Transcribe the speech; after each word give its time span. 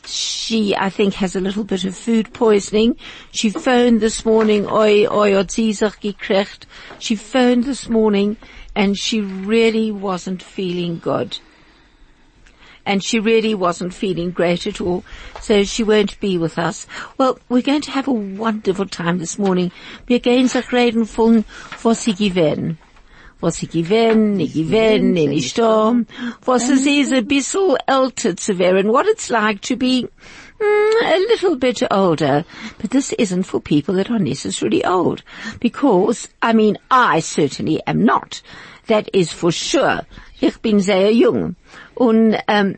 She, 0.05 0.75
I 0.75 0.89
think, 0.89 1.13
has 1.15 1.37
a 1.37 1.39
little 1.39 1.63
bit 1.63 1.85
of 1.85 1.95
food 1.95 2.33
poisoning. 2.33 2.97
She 3.31 3.49
phoned 3.49 4.01
this 4.01 4.25
morning, 4.25 4.67
oi, 4.67 5.07
oi, 5.07 5.41
sich 5.47 5.97
gekriegt. 6.01 6.65
She 6.99 7.15
phoned 7.15 7.63
this 7.63 7.87
morning 7.87 8.35
and 8.75 8.97
she 8.97 9.21
really 9.21 9.91
wasn't 9.91 10.43
feeling 10.43 10.99
good 10.99 11.39
and 12.85 13.03
she 13.03 13.19
really 13.19 13.55
wasn't 13.55 13.93
feeling 13.93 14.31
great 14.31 14.67
at 14.67 14.81
all, 14.81 15.03
so 15.41 15.63
she 15.63 15.83
won't 15.83 16.19
be 16.19 16.37
with 16.37 16.57
us. 16.57 16.87
Well, 17.17 17.39
we're 17.49 17.61
going 17.61 17.81
to 17.81 17.91
have 17.91 18.07
a 18.07 18.11
wonderful 18.11 18.87
time 18.87 19.19
this 19.19 19.39
morning. 19.39 19.71
Wir 20.07 20.19
gehen 20.19 20.47
sich 20.47 20.71
reden 20.71 21.05
von 21.05 21.45
was 21.81 22.03
sie 22.03 22.13
gewähren. 22.13 22.77
Was 23.43 23.57
sie 23.57 23.67
nie 23.67 24.47
gewähren, 24.47 25.11
nie 25.11 25.27
nicht 25.27 25.57
da. 25.57 25.93
Was 26.45 26.69
es 26.69 26.85
ist 26.85 27.11
ein 27.11 27.27
bisschen 27.27 27.75
älter 27.87 28.37
zu 28.37 28.57
werden. 28.57 28.89
What 28.89 29.05
it's 29.05 29.29
like 29.29 29.59
to 29.63 29.75
be 29.75 30.07
mm, 30.61 31.03
a 31.03 31.17
little 31.27 31.57
bit 31.57 31.83
older. 31.91 32.45
But 32.77 32.91
this 32.91 33.11
isn't 33.11 33.43
for 33.43 33.59
people 33.59 33.95
that 33.95 34.09
are 34.09 34.17
necessarily 34.17 34.85
old. 34.85 35.23
Because, 35.59 36.29
I 36.41 36.53
mean, 36.53 36.77
I 36.89 37.19
certainly 37.19 37.81
am 37.85 38.05
not. 38.05 38.41
That 38.87 39.09
is 39.11 39.33
for 39.33 39.51
sure. 39.51 40.03
Ich 40.43 40.59
bin 40.61 40.81
sehr 40.81 41.09
jung. 41.09 41.55
And 41.97 42.43
um, 42.49 42.75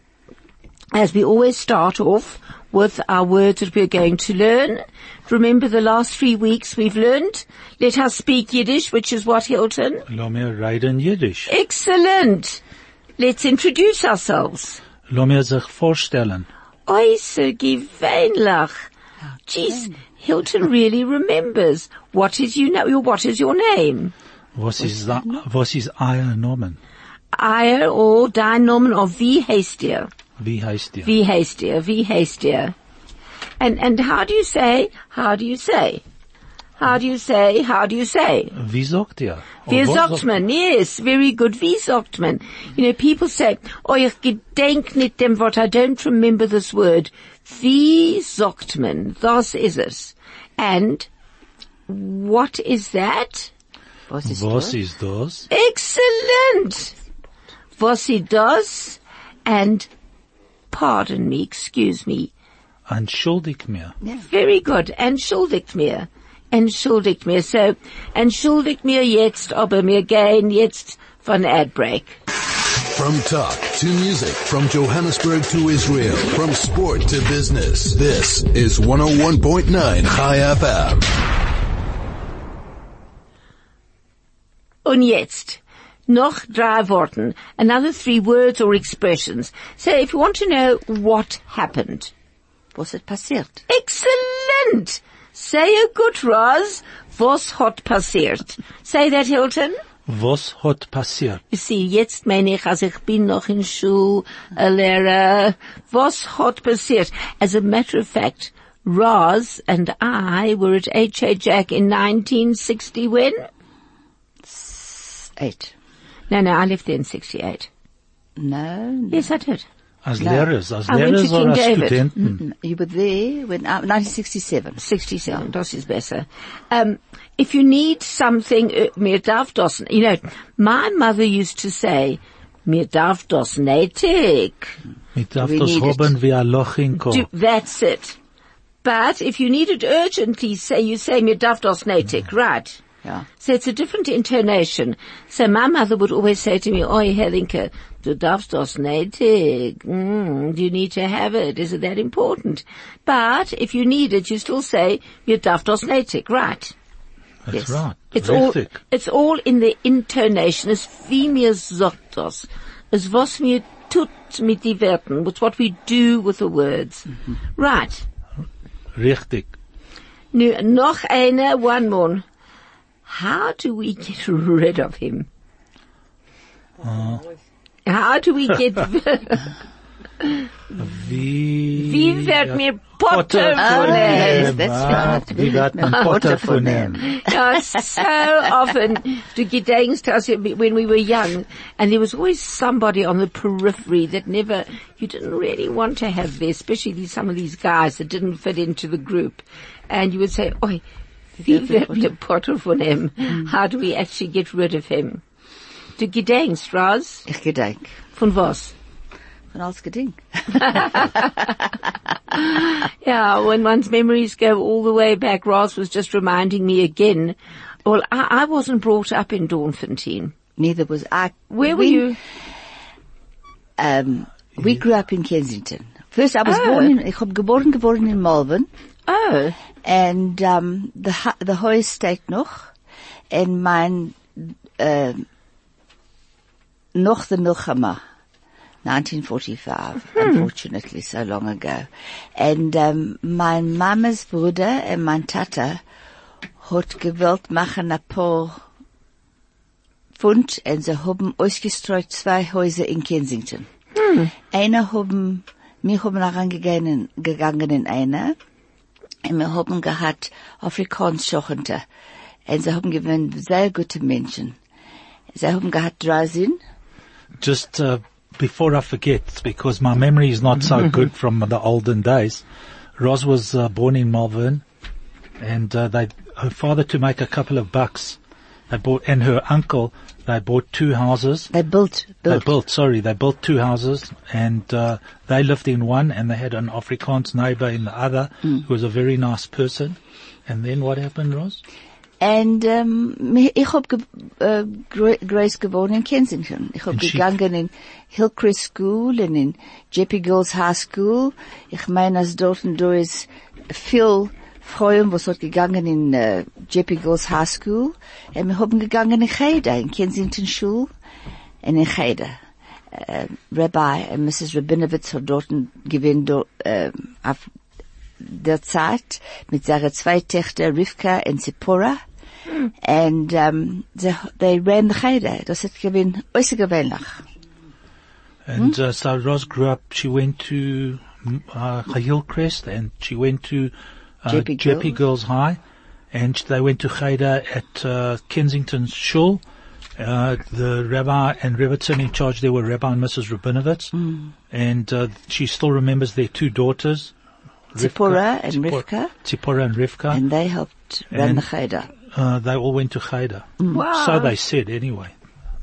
as 0.93 1.15
we 1.15 1.23
always 1.25 1.57
start 1.57 1.99
off 1.99 2.39
with 2.71 3.01
our 3.09 3.25
words 3.25 3.61
that 3.61 3.73
we're 3.73 3.87
going 3.87 4.17
to 4.17 4.35
learn, 4.35 4.81
remember 5.31 5.67
the 5.67 5.81
last 5.81 6.15
three 6.15 6.35
weeks 6.35 6.77
we've 6.77 6.95
learned, 6.95 7.43
let 7.79 7.97
us 7.97 8.13
speak 8.13 8.53
Yiddish, 8.53 8.91
which 8.91 9.11
is 9.11 9.25
what, 9.25 9.45
Hilton? 9.45 10.03
Lass 10.09 10.29
mir 10.29 10.53
reden 10.55 10.99
Jiddisch. 10.99 11.47
Excellent. 11.49 12.61
Let's 13.17 13.45
introduce 13.45 14.05
ourselves. 14.05 14.79
Lass 15.09 15.25
mir 15.25 15.43
sich 15.43 15.63
vorstellen. 15.63 16.45
Äußer 16.85 17.53
gewöhnlich. 17.53 18.73
Jeez, 19.47 19.91
Hilton 20.17 20.69
really 20.69 21.03
remembers. 21.03 21.89
What 22.11 22.39
is 22.39 22.55
you 22.55 22.69
know, 22.69 22.99
what 22.99 23.25
is 23.25 23.39
your 23.39 23.55
name? 23.75 24.13
Was 24.53 24.81
ist, 24.81 25.07
da, 25.09 25.23
was 25.51 25.73
ist 25.73 25.89
euer 25.99 26.35
Name? 26.35 26.77
Eier 27.31 27.93
or 27.93 28.29
dein 28.29 28.65
Namen 28.65 28.93
or 28.93 29.19
wie 29.19 29.43
heißt 29.43 29.83
ihr? 29.83 30.09
Wie 30.39 30.63
heißt 30.63 30.97
ihr? 30.97 31.05
Wie 31.05 31.25
heißt 31.25 31.61
ihr? 31.61 31.85
Wie 31.87 32.05
heißt 32.05 32.43
ihr? 32.43 32.73
And, 33.59 33.79
and 33.79 33.99
how 33.99 34.25
do 34.25 34.33
you 34.33 34.43
say, 34.43 34.89
how 35.09 35.35
do 35.35 35.45
you 35.45 35.55
say? 35.55 36.01
How 36.77 36.97
do 36.97 37.05
you 37.07 37.17
say, 37.17 37.61
how 37.61 37.85
do 37.87 37.95
you 37.95 38.05
say? 38.05 38.51
Wie 38.53 38.83
sagt 38.83 39.21
ihr? 39.21 39.41
Wie 39.65 39.85
sagt 39.85 40.25
man? 40.25 40.49
Yes, 40.49 40.99
very 40.99 41.31
good. 41.31 41.61
Wie 41.61 41.77
sagt 41.77 42.19
man? 42.19 42.41
You 42.75 42.83
know, 42.83 42.93
people 42.93 43.29
say, 43.29 43.57
oh, 43.85 43.93
ich 43.95 44.19
gedenk 44.21 44.95
nicht 44.95 45.17
dem 45.21 45.39
Wort, 45.39 45.57
I 45.57 45.67
don't 45.67 46.03
remember 46.05 46.47
this 46.47 46.73
word. 46.73 47.11
Wie 47.61 48.19
sagt 48.21 48.77
man? 48.77 49.15
Das 49.21 49.55
ist 49.55 49.77
es. 49.77 50.15
And 50.57 51.07
what 51.87 52.59
is 52.59 52.91
that? 52.91 53.51
Was 54.09 54.25
ist 54.25 54.41
Was 54.43 54.71
das? 54.71 54.73
ist 54.73 55.01
das? 55.01 55.47
Excellent! 55.49 56.95
Was 57.79 58.09
ist 58.09 58.31
das? 58.31 58.99
And, 59.45 59.87
pardon 60.71 61.29
me, 61.29 61.43
excuse 61.43 62.07
me. 62.07 62.31
Entschuldig 62.89 63.67
mir. 63.67 63.93
Very 64.29 64.61
good. 64.61 64.91
Entschuldigt 64.97 65.75
mir. 65.75 66.07
Entschuldigt 66.51 67.25
mir. 67.25 67.41
So, 67.41 67.75
entschuldigt 68.13 68.85
mir 68.85 69.03
jetzt, 69.03 69.53
aber 69.53 69.83
mir 69.83 70.03
gehen 70.03 70.51
jetzt 70.51 70.97
von 71.19 71.45
ad 71.45 71.73
break. 71.73 72.05
From 72.95 73.19
talk 73.23 73.59
to 73.79 73.87
music, 73.87 74.29
from 74.29 74.69
Johannesburg 74.69 75.43
to 75.49 75.69
Israel, 75.69 76.15
from 76.35 76.53
sport 76.53 77.01
to 77.09 77.19
business. 77.27 77.93
This 77.95 78.43
is 78.53 78.79
101.9 78.79 80.05
Chai 80.15 80.55
FM. 80.55 80.99
Und 84.83 85.01
jetzt, 85.01 85.61
noch 86.07 86.45
drei 86.47 86.87
Worten, 86.89 87.33
another 87.57 87.91
three 87.93 88.19
words 88.19 88.61
or 88.61 88.73
expressions. 88.75 89.51
So 89.77 89.91
if 89.91 90.13
you 90.13 90.19
want 90.19 90.35
to 90.37 90.47
know 90.49 90.79
what 90.87 91.39
happened, 91.55 92.11
Was 92.75 92.93
ist 92.93 93.05
passiert? 93.05 93.63
excellent! 93.69 95.01
Say 95.33 95.67
a 95.83 95.87
good 95.93 96.23
Roz, 96.23 96.83
was 97.17 97.51
hat 97.59 97.83
passiert? 97.83 98.57
Say 98.83 99.09
that, 99.09 99.27
Hilton. 99.27 99.73
Was 100.07 100.53
hat 100.61 100.87
passiert? 100.91 101.39
You 101.49 101.57
see, 101.57 101.83
jetzt 101.85 102.25
meine 102.25 102.53
ich, 102.53 102.65
als 102.65 102.81
ich 102.83 102.99
bin 103.05 103.25
noch 103.25 103.49
in 103.49 103.63
Schule, 103.63 104.23
a 104.55 104.67
Lehrer. 104.69 105.55
Was 105.91 106.37
hat 106.37 106.61
passiert? 106.63 107.11
As 107.41 107.55
a 107.55 107.61
matter 107.61 107.99
of 107.99 108.07
fact, 108.07 108.51
Roz 108.85 109.59
and 109.67 109.95
I 109.99 110.53
were 110.55 110.75
at 110.75 110.87
H.A. 110.93 111.33
Jack 111.35 111.71
in 111.71 111.89
1960 111.89 113.07
when? 113.07 113.33
Eight. 115.37 115.73
No, 116.29 116.41
no, 116.41 116.51
I 116.51 116.65
left 116.65 116.85
there 116.85 116.95
in 116.95 117.03
68. 117.03 117.69
No, 118.37 118.91
no. 118.91 119.15
Yes, 119.15 119.31
I 119.31 119.37
did. 119.37 119.65
Als 120.05 120.19
No. 120.19 120.31
Lehrers, 120.31 120.71
als 120.71 120.87
I 120.87 120.95
went 120.95 121.15
to 121.17 121.23
Lehrers 121.23 121.29
King 121.29 121.41
oder 121.41 121.49
als 121.49 121.59
David. 121.59 121.85
Studenten? 121.87 122.55
You 122.61 122.75
were 122.77 122.85
there 122.85 123.47
when, 123.47 123.65
uh, 123.65 123.81
1967. 123.81 124.79
67, 124.79 125.51
das 125.51 125.73
ist 125.73 125.87
besser. 125.87 126.27
Um, 126.69 126.99
if 127.39 127.55
you 127.55 127.63
need 127.63 128.03
something, 128.03 128.71
uh, 128.71 128.89
mir 128.95 129.19
darf 129.19 129.51
das, 129.53 129.83
you 129.89 130.01
know, 130.01 130.17
my 130.57 130.91
mother 130.95 131.23
used 131.23 131.59
to 131.59 131.71
say, 131.71 132.19
mir 132.65 132.85
darf 132.85 133.27
das 133.27 133.57
nötig. 133.57 134.53
Ich 135.15 135.27
darf 135.29 135.49
We 135.49 135.57
das 135.57 135.81
haben 135.81 136.21
wie 136.21 136.33
ein 136.33 136.47
Loch 136.47 136.77
in 136.77 136.99
Kopf. 136.99 137.15
Do, 137.15 137.25
that's 137.31 137.81
it. 137.81 138.19
But 138.83 139.21
if 139.21 139.39
you 139.39 139.49
need 139.49 139.69
it 139.69 139.83
urgently, 139.83 140.55
say 140.55 140.81
you 140.81 140.97
say 140.97 141.21
mir 141.21 141.37
darf 141.37 141.61
das 141.61 141.87
nötig, 141.87 142.31
right? 142.31 142.69
Yeah. 143.05 143.25
So 143.37 143.53
it's 143.53 143.67
a 143.67 143.73
different 143.73 144.07
intonation. 144.07 144.95
So 145.29 145.47
my 145.47 145.67
mother 145.67 145.95
would 145.95 146.11
always 146.11 146.39
say 146.39 146.57
to 146.57 146.71
me, 146.71 146.83
Oi, 146.83 147.13
Helinka, 147.13 147.69
du 148.01 148.15
darfst 148.15 148.49
das 148.49 148.77
nötig. 148.77 149.77
Mm, 149.83 150.57
you 150.57 150.71
need 150.71 150.91
to 150.93 151.07
have 151.07 151.35
it. 151.35 151.59
Is 151.59 151.71
it 151.71 151.81
that 151.81 151.99
important? 151.99 152.63
But 153.05 153.53
if 153.53 153.75
you 153.75 153.85
need 153.85 154.11
it, 154.11 154.31
you 154.31 154.39
still 154.39 154.63
say, 154.63 155.01
you 155.25 155.37
darf 155.37 155.63
das 155.63 155.83
nötig, 155.83 156.29
right? 156.29 156.71
That's 157.45 157.69
right. 157.69 157.95
It's 158.11 158.27
all, 158.27 158.51
it's 158.89 159.07
all 159.07 159.39
in 159.45 159.59
the 159.59 159.77
intonation. 159.83 160.71
Es 160.71 160.87
wie 161.07 161.27
mir 161.27 161.53
sagt 161.53 162.15
das. 162.15 162.47
Was 162.89 163.39
mir 163.39 163.61
tut 163.91 164.09
mit 164.41 164.63
die 164.63 164.79
Werten. 164.79 165.27
It's 165.27 165.41
what 165.41 165.59
we 165.59 165.75
do 165.85 166.19
with 166.21 166.39
the 166.39 166.47
words. 166.47 167.07
Right. 167.55 168.07
Richtig. 168.97 169.45
Nu, 170.31 170.59
noch 170.63 171.03
eine, 171.03 171.57
one 171.57 171.89
more. 171.89 172.23
How 173.05 173.53
do 173.53 173.73
we 173.73 173.93
get 173.93 174.27
rid 174.27 174.79
of 174.79 174.95
him? 174.95 175.27
Huh? 176.83 177.19
how 177.87 178.19
do 178.19 178.33
we 178.33 178.47
get, 178.47 178.75
Wie, 180.69 181.91
wie 181.91 182.25
wird 182.25 182.55
mir 182.55 182.79
Potter 182.97 183.53
von 183.55 183.89
ihm? 183.89 184.57
Wie 185.37 185.53
wird 185.53 185.75
man 185.75 185.91
Potter 186.03 186.37
von 186.37 186.65
ihm? 186.65 187.21
So 187.27 188.01
often 188.01 188.95
to 189.35 189.45
gedenkst 189.45 190.57
when 190.57 190.73
we 190.73 190.85
were 190.85 190.95
young, 190.95 191.45
and 191.77 191.91
there 191.91 191.99
was 191.99 192.13
always 192.13 192.41
somebody 192.41 193.03
on 193.05 193.17
the 193.17 193.27
periphery 193.27 194.05
that 194.07 194.25
never, 194.25 194.65
you 194.97 195.07
didn't 195.07 195.35
really 195.35 195.69
want 195.69 195.97
to 195.99 196.09
have 196.09 196.39
there, 196.39 196.49
especially 196.49 197.05
some 197.07 197.29
of 197.29 197.35
these 197.35 197.55
guys 197.55 197.97
that 197.97 198.07
didn't 198.07 198.37
fit 198.37 198.57
into 198.57 198.87
the 198.87 198.97
group. 198.97 199.41
And 199.89 200.13
you 200.13 200.19
would 200.19 200.31
say, 200.31 200.53
oi, 200.63 200.81
wie 201.37 201.67
wird 201.69 201.89
mir 201.95 202.09
Potter 202.11 202.57
von 202.57 202.81
ihm? 202.81 203.11
How 203.51 203.67
do 203.67 203.79
we 203.79 203.93
actually 203.95 204.31
get 204.31 204.53
rid 204.53 204.73
of 204.75 204.85
him? 204.87 205.21
Du 205.99 206.07
gedenkst, 206.07 206.73
Raz? 206.73 207.23
Ich 207.27 207.41
gedenk. 207.41 207.79
Von 208.13 208.35
was? 208.35 208.73
Von 209.51 209.61
alles 209.61 209.81
gedenk. 209.83 210.13
Yeah, 213.05 213.39
when 213.45 213.63
one's 213.63 213.89
memories 213.89 214.35
go 214.35 214.61
all 214.61 214.83
the 214.83 214.91
way 214.91 215.15
back, 215.15 215.45
Ross 215.45 215.77
was 215.77 215.89
just 215.89 216.13
reminding 216.13 216.65
me 216.65 216.83
again. 216.83 217.35
Well, 217.85 218.01
I, 218.11 218.27
I 218.41 218.45
wasn't 218.45 218.81
brought 218.81 219.13
up 219.13 219.31
in 219.31 219.47
Doornfontein. 219.47 220.33
Neither 220.57 220.83
was 220.85 221.05
I. 221.11 221.31
Where 221.47 221.75
were 221.75 221.79
We- 221.79 221.87
you? 221.89 222.15
Um, 223.77 224.27
we 224.57 224.75
grew 224.75 224.93
up 224.93 225.13
in 225.13 225.23
Kensington. 225.23 225.85
First, 226.09 226.35
I 226.35 226.43
was 226.43 226.57
Oh. 226.59 226.65
born 226.65 226.85
in, 226.91 227.07
ich 227.07 227.15
hab 227.19 227.29
geboren 227.33 227.71
geworden 227.71 228.07
in 228.09 228.21
Malvern. 228.21 228.65
Oh, 229.07 229.53
And, 229.85 230.41
um, 230.41 230.91
the, 230.95 231.11
hu- 231.11 231.45
the 231.45 231.61
Hoy 231.61 231.83
steht 231.83 232.27
noch. 232.29 232.49
And 233.31 233.61
mein, 233.61 234.13
um, 234.79 235.25
noch 236.93 237.23
the 237.25 237.37
Milchama. 237.37 237.99
1945, 238.83 240.01
unfortunately, 240.15 241.01
so 241.01 241.23
long 241.23 241.47
ago. 241.47 241.87
And, 242.35 242.75
um, 242.75 243.17
mein 243.21 243.77
Mamas 243.77 244.25
Bruder 244.25 244.83
und 244.91 245.03
mein 245.03 245.25
Tata 245.27 245.79
hat 246.71 246.99
gewollt 246.99 247.49
machen 247.51 247.91
ein 247.91 247.99
paar 248.07 248.61
Pfund 250.17 250.61
und 250.65 250.83
sie 250.83 250.97
haben 251.03 251.33
ausgestreut 251.37 252.11
zwei 252.11 252.43
Häuser 252.53 252.87
in 252.87 253.03
Kensington. 253.03 253.65
Einer 254.51 254.91
haben, 254.91 255.43
wir 255.81 256.03
haben 256.03 256.17
herangegangen 256.17 257.09
gegangen 257.17 257.69
in 257.69 257.87
einer 257.87 258.33
und 259.29 259.37
wir 259.37 259.53
haben 259.53 259.81
gehabt 259.81 260.31
Afrikaans 260.59 261.27
Schochente. 261.27 261.81
Und 262.47 262.61
sie 262.61 262.73
haben 262.73 263.31
sehr 263.35 263.71
gute 263.71 264.03
Menschen. 264.03 264.55
Sie 265.33 265.47
haben 265.47 265.71
gehabt 265.71 266.05
drei 266.05 266.27
Sinn. 266.27 266.59
Just 267.41 267.79
uh, 267.79 267.99
before 268.37 268.75
I 268.75 268.81
forget, 268.81 269.41
because 269.43 269.81
my 269.81 269.95
memory 269.95 270.29
is 270.29 270.41
not 270.41 270.63
so 270.63 270.89
good 270.89 271.11
from 271.21 271.43
the 271.49 271.59
olden 271.59 272.01
days, 272.01 272.43
Ros 272.99 273.25
was 273.25 273.55
uh, 273.55 273.67
born 273.67 273.95
in 273.95 274.11
Malvern, 274.11 274.63
and 275.41 275.75
uh, 275.75 275.87
they 275.87 276.07
her 276.37 276.49
father 276.49 276.83
to 276.83 276.99
make 276.99 277.19
a 277.19 277.27
couple 277.27 277.57
of 277.57 277.71
bucks, 277.71 278.19
they 278.69 278.77
bought 278.77 279.03
and 279.07 279.23
her 279.23 279.41
uncle 279.49 279.93
they 280.25 280.39
bought 280.39 280.71
two 280.71 280.93
houses. 280.93 281.47
They 281.47 281.61
built, 281.61 282.05
built. 282.23 282.39
They 282.39 282.45
built, 282.45 282.69
sorry, 282.69 282.99
they 282.99 283.13
built 283.13 283.41
two 283.41 283.59
houses 283.59 284.11
and, 284.33 284.71
uh, 284.73 284.97
they 285.27 285.43
lived 285.43 285.67
in 285.67 285.85
one 285.85 286.11
and 286.11 286.29
they 286.29 286.35
had 286.35 286.53
an 286.53 286.67
Afrikaans 286.67 287.33
neighbor 287.35 287.69
in 287.69 287.85
the 287.85 287.97
other 287.97 288.29
who 288.41 288.63
was 288.67 288.83
a 288.83 288.89
very 288.89 289.17
nice 289.17 289.45
person. 289.45 289.97
And 290.47 290.63
then 290.63 290.81
what 290.81 290.97
happened, 290.97 291.33
Ros? 291.33 291.61
And 292.21 292.65
um, 292.65 293.37
ich 293.37 293.67
hab 293.73 293.87
ge 293.89 293.99
Gra- 294.89 295.17
Grace 295.25 295.55
in 295.55 296.03
Kensington. 296.03 296.71
Ich 296.73 296.85
hab 296.85 296.99
Chic. 297.01 297.11
gegangen 297.13 297.53
in 297.53 297.69
Hillcrest 298.07 298.61
School 298.61 299.19
und 299.19 299.35
in 299.35 299.55
Jeppe 299.91 300.21
Girls 300.21 300.55
High 300.55 300.77
School. 300.77 301.33
Ich 301.69 301.87
meine, 301.87 302.19
als 302.19 302.35
dort 302.35 302.63
und 302.63 302.77
da 302.77 302.93
ist 302.93 303.27
viel 303.69 304.29
Freuen, 304.65 305.11
was 305.11 305.27
hat 305.27 305.39
gegangen 305.39 305.85
in 305.85 306.13
äh, 306.13 306.43
Jeppe 306.69 306.95
Girls 306.95 307.29
High 307.29 307.47
School. 307.47 307.93
Und 308.33 308.47
wir 308.47 308.59
haben 308.59 308.79
gegangen 308.79 309.21
in 309.21 309.29
Cheder, 309.29 309.77
in 309.77 309.91
Kensington 309.91 310.47
Schule 310.47 310.87
und 311.61 311.77
in 311.77 311.85
Cheder. 311.85 312.29
Äh, 312.91 313.27
Rabbi 313.51 314.13
und 314.13 314.25
Mrs. 314.25 314.55
Rabinowitz 314.55 315.13
hat 315.13 315.23
dort 315.25 315.47
gewinnt 315.85 316.31
äh, 316.59 316.91
auf 317.23 317.49
der 318.19 318.61
Zeit 318.61 319.21
mit 319.51 319.65
seinen 319.65 319.93
zwei 319.93 320.19
Töchter 320.19 320.75
Rivka 320.75 321.21
und 321.25 321.41
Zipporah. 321.41 321.97
And 322.81 323.33
um, 323.33 323.85
they, 323.95 324.15
they 324.39 324.59
ran 324.59 324.89
the 324.89 324.95
cheder. 324.95 325.39
Das 325.45 325.63
hat 325.63 325.79
gewinn 325.81 326.23
äußergewöhnlich. 326.33 327.01
And 328.47 328.77
uh, 328.77 328.91
so 328.91 329.15
Ros 329.15 329.45
grew 329.49 329.67
up, 329.67 329.81
she 329.91 330.07
went 330.07 330.39
to 330.39 330.99
mm, 331.25 331.41
uh, 331.53 331.81
Hillcrest 331.93 332.67
and 332.67 332.91
she 332.99 333.15
went 333.15 333.41
to 333.43 333.71
uh, 334.25 334.31
Jeppe 334.31 334.57
Jeppe 334.57 334.81
Girls. 334.83 334.97
Girls 334.97 335.23
High 335.23 335.59
and 336.13 336.35
they 336.47 336.61
went 336.61 336.79
to 336.81 336.89
Cheder 336.89 337.43
at 337.53 337.85
uh, 337.85 338.17
Kensington 338.29 338.85
Shul. 338.87 339.41
Uh, 339.97 340.35
the 340.51 340.85
rabbi 340.89 341.35
and 341.41 341.57
Rebbitzin 341.57 341.99
in 342.01 342.11
charge 342.11 342.41
there 342.41 342.51
were 342.51 342.63
Rabbi 342.63 342.91
and 342.93 343.01
Mrs. 343.01 343.29
Rabinowitz. 343.31 343.93
And 344.51 344.93
uh, 344.93 345.07
she 345.27 345.45
still 345.47 345.71
remembers 345.71 346.15
their 346.15 346.27
two 346.27 346.49
daughters. 346.49 347.13
Rivka- 347.73 347.79
Zipporah 347.79 348.39
and 348.43 348.53
Zippor- 348.55 348.83
Rivka. 348.83 349.09
Zipporah 349.25 349.63
and 349.65 349.75
Rivka. 349.75 350.15
And 350.15 350.29
they 350.31 350.47
helped 350.47 351.03
run 351.11 351.21
And- 351.29 351.37
the 351.37 351.41
cheder. 351.41 351.89
uh, 352.15 352.39
they 352.39 352.55
all 352.55 352.73
went 352.73 352.91
to 352.93 352.99
Cheder. 352.99 353.43
wow. 353.59 354.05
So 354.05 354.19
they 354.19 354.35
said 354.35 354.69
anyway. 354.69 355.09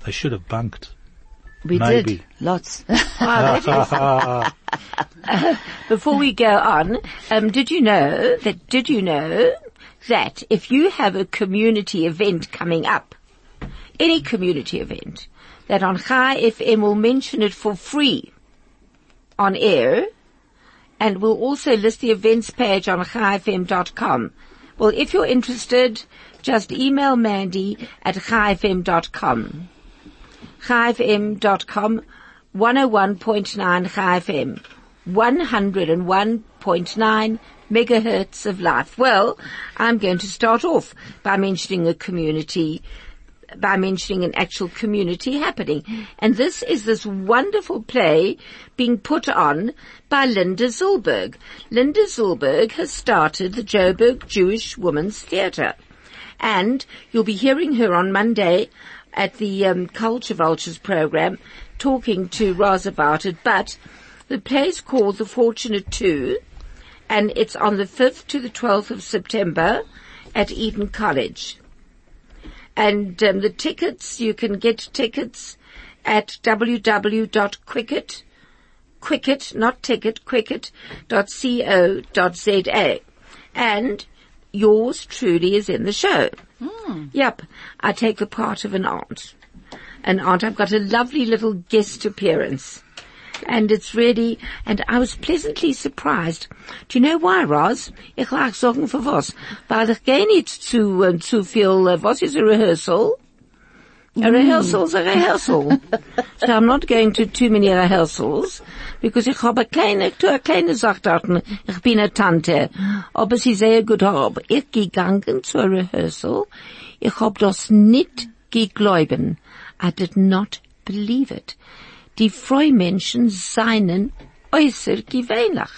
They 0.04 0.12
should 0.12 0.32
have 0.32 0.48
bunked. 0.48 0.94
We 1.64 1.78
Maybe. 1.78 2.16
did. 2.16 2.24
Lots. 2.40 2.84
Wow, 3.20 3.58
that 3.60 4.54
is- 5.24 5.58
Before 5.88 6.16
we 6.16 6.32
go 6.32 6.56
on, 6.58 6.98
um, 7.30 7.50
did 7.50 7.70
you 7.70 7.80
know 7.80 8.36
that, 8.38 8.66
did 8.68 8.88
you 8.88 9.00
know 9.02 9.54
that 10.08 10.42
if 10.50 10.70
you 10.70 10.90
have 10.90 11.14
a 11.14 11.24
community 11.24 12.06
event 12.06 12.50
coming 12.50 12.84
up, 12.86 13.14
any 14.00 14.20
community 14.20 14.80
event, 14.80 15.28
that 15.68 15.82
on 15.82 15.98
Chai 15.98 16.40
FM 16.40 16.80
will 16.80 16.96
mention 16.96 17.42
it 17.42 17.54
for 17.54 17.76
free 17.76 18.32
on 19.38 19.54
air, 19.56 20.06
and 20.98 21.18
we'll 21.22 21.38
also 21.38 21.76
list 21.76 22.00
the 22.00 22.10
events 22.10 22.50
page 22.50 22.88
on 22.88 22.98
chaifm.com. 23.04 24.32
Well, 24.78 24.90
if 24.94 25.12
you're 25.12 25.26
interested, 25.26 26.02
just 26.42 26.72
email 26.72 27.14
Mandy 27.14 27.88
at 28.02 28.16
chaifm.com. 28.16 29.68
ChaiFM.com, 30.64 32.02
101.9 32.54 33.88
ChaiFM, 33.88 34.62
101.9 35.08 37.38
megahertz 37.70 38.46
of 38.46 38.60
life. 38.60 38.96
Well, 38.96 39.36
I'm 39.76 39.98
going 39.98 40.19
to 40.19 40.28
start 40.28 40.64
off 40.64 40.94
by 41.24 41.36
mentioning 41.36 41.88
a 41.88 41.94
community, 41.94 42.81
by 43.56 43.76
mentioning 43.76 44.22
an 44.22 44.36
actual 44.36 44.69
community 44.69 45.38
happening. 45.38 45.84
And 46.20 46.36
this 46.36 46.62
is 46.62 46.84
this 46.84 47.04
wonderful 47.04 47.82
play 47.82 48.36
being 48.76 48.98
put 48.98 49.28
on 49.28 49.72
by 50.08 50.26
Linda 50.26 50.66
Zilberg. 50.66 51.34
Linda 51.70 52.02
Zilberg 52.02 52.70
has 52.72 52.92
started 52.92 53.54
the 53.54 53.64
Joburg 53.64 54.28
Jewish 54.28 54.78
Women's 54.78 55.20
Theatre 55.20 55.74
and 56.42 56.84
you'll 57.12 57.24
be 57.24 57.34
hearing 57.34 57.74
her 57.74 57.94
on 57.94 58.12
Monday 58.12 58.69
at 59.14 59.34
the 59.34 59.66
um, 59.66 59.86
Culture 59.86 60.34
Vultures 60.34 60.78
program 60.78 61.38
talking 61.78 62.28
to 62.31 62.54
Roz 62.54 62.86
about 62.86 63.26
it. 63.26 63.36
But 63.42 63.78
the 64.28 64.38
play's 64.38 64.81
called 64.81 65.19
The 65.19 65.26
Fortunate 65.26 65.90
Two, 65.90 66.38
and 67.08 67.32
it's 67.36 67.56
on 67.56 67.76
the 67.76 67.84
5th 67.84 68.26
to 68.28 68.40
the 68.40 68.50
12th 68.50 68.90
of 68.90 69.02
September 69.02 69.82
at 70.34 70.50
Eden 70.50 70.88
College. 70.88 71.58
And 72.74 73.22
um, 73.22 73.40
the 73.40 73.50
tickets, 73.50 74.20
you 74.20 74.32
can 74.32 74.58
get 74.58 74.88
tickets 74.92 75.58
at 76.04 76.38
www.quicket, 76.42 78.22
quicket, 79.00 79.52
not 79.54 79.82
ticket. 79.82 80.20
And 83.54 84.06
yours 84.52 85.06
truly 85.06 85.56
is 85.56 85.68
in 85.68 85.84
the 85.84 85.92
show. 85.92 86.30
Hmm. 86.62 87.06
Yep. 87.12 87.42
I 87.80 87.92
take 87.92 88.18
the 88.18 88.26
part 88.26 88.64
of 88.64 88.74
an 88.74 88.84
aunt. 88.84 89.34
An 90.04 90.20
aunt, 90.20 90.44
I've 90.44 90.56
got 90.56 90.72
a 90.72 90.78
lovely 90.78 91.24
little 91.26 91.54
guest 91.54 92.04
appearance. 92.04 92.82
And 93.46 93.72
it's 93.72 93.94
really, 93.94 94.38
and 94.66 94.84
I 94.88 94.98
was 94.98 95.16
pleasantly 95.16 95.72
surprised. 95.72 96.46
Do 96.88 96.98
you 96.98 97.04
know 97.04 97.18
why, 97.18 97.42
Roz? 97.42 97.90
Ich 98.16 98.30
lag 98.30 98.54
sagen 98.54 98.88
für 98.88 99.04
was. 99.04 99.34
Weil 99.68 99.90
ich 99.90 100.04
gehe 100.04 100.26
nicht 100.26 100.48
zu, 100.48 101.02
äh, 101.02 101.18
zu 101.18 101.42
viel, 101.42 101.84
was 102.02 102.22
eh, 102.22 102.26
is 102.26 102.36
a 102.36 102.42
rehearsal? 102.42 103.18
A 104.16 104.31
rehearsal's 104.31 104.94
a 104.94 105.02
rehearsal. 105.02 105.70
so 106.36 106.52
I'm 106.52 106.66
not 106.66 106.86
going 106.86 107.12
to 107.14 107.26
too 107.26 107.48
many 107.48 107.70
rehearsals, 107.70 108.60
because 109.00 109.26
ich 109.26 109.38
habe 109.42 109.64
kleine, 109.64 110.12
tu 110.19 110.28
a 110.28 110.38
kleine 110.38 110.74
Sachdaten. 110.74 111.42
Ich 111.66 111.81
bin 111.81 111.98
eine 111.98 112.12
Tante. 112.12 112.69
Aber 113.14 113.36
sie 113.38 113.54
sehr 113.54 113.82
gut 113.82 114.02
hab. 114.02 114.38
Ich 114.48 114.70
gegangen 114.70 115.42
a 115.54 115.62
rehearsal. 115.62 116.44
Ich 117.00 117.20
hab 117.20 117.38
das 117.38 117.70
nicht 117.70 118.28
geglauben. 118.50 119.38
I 119.82 119.90
did 119.90 120.16
not 120.16 120.60
believe 120.84 121.31
it. 121.31 121.56
die 122.19 122.31
Freumenschen 122.31 123.31
äußer 124.52 124.96
gewöhnlich. 125.02 125.70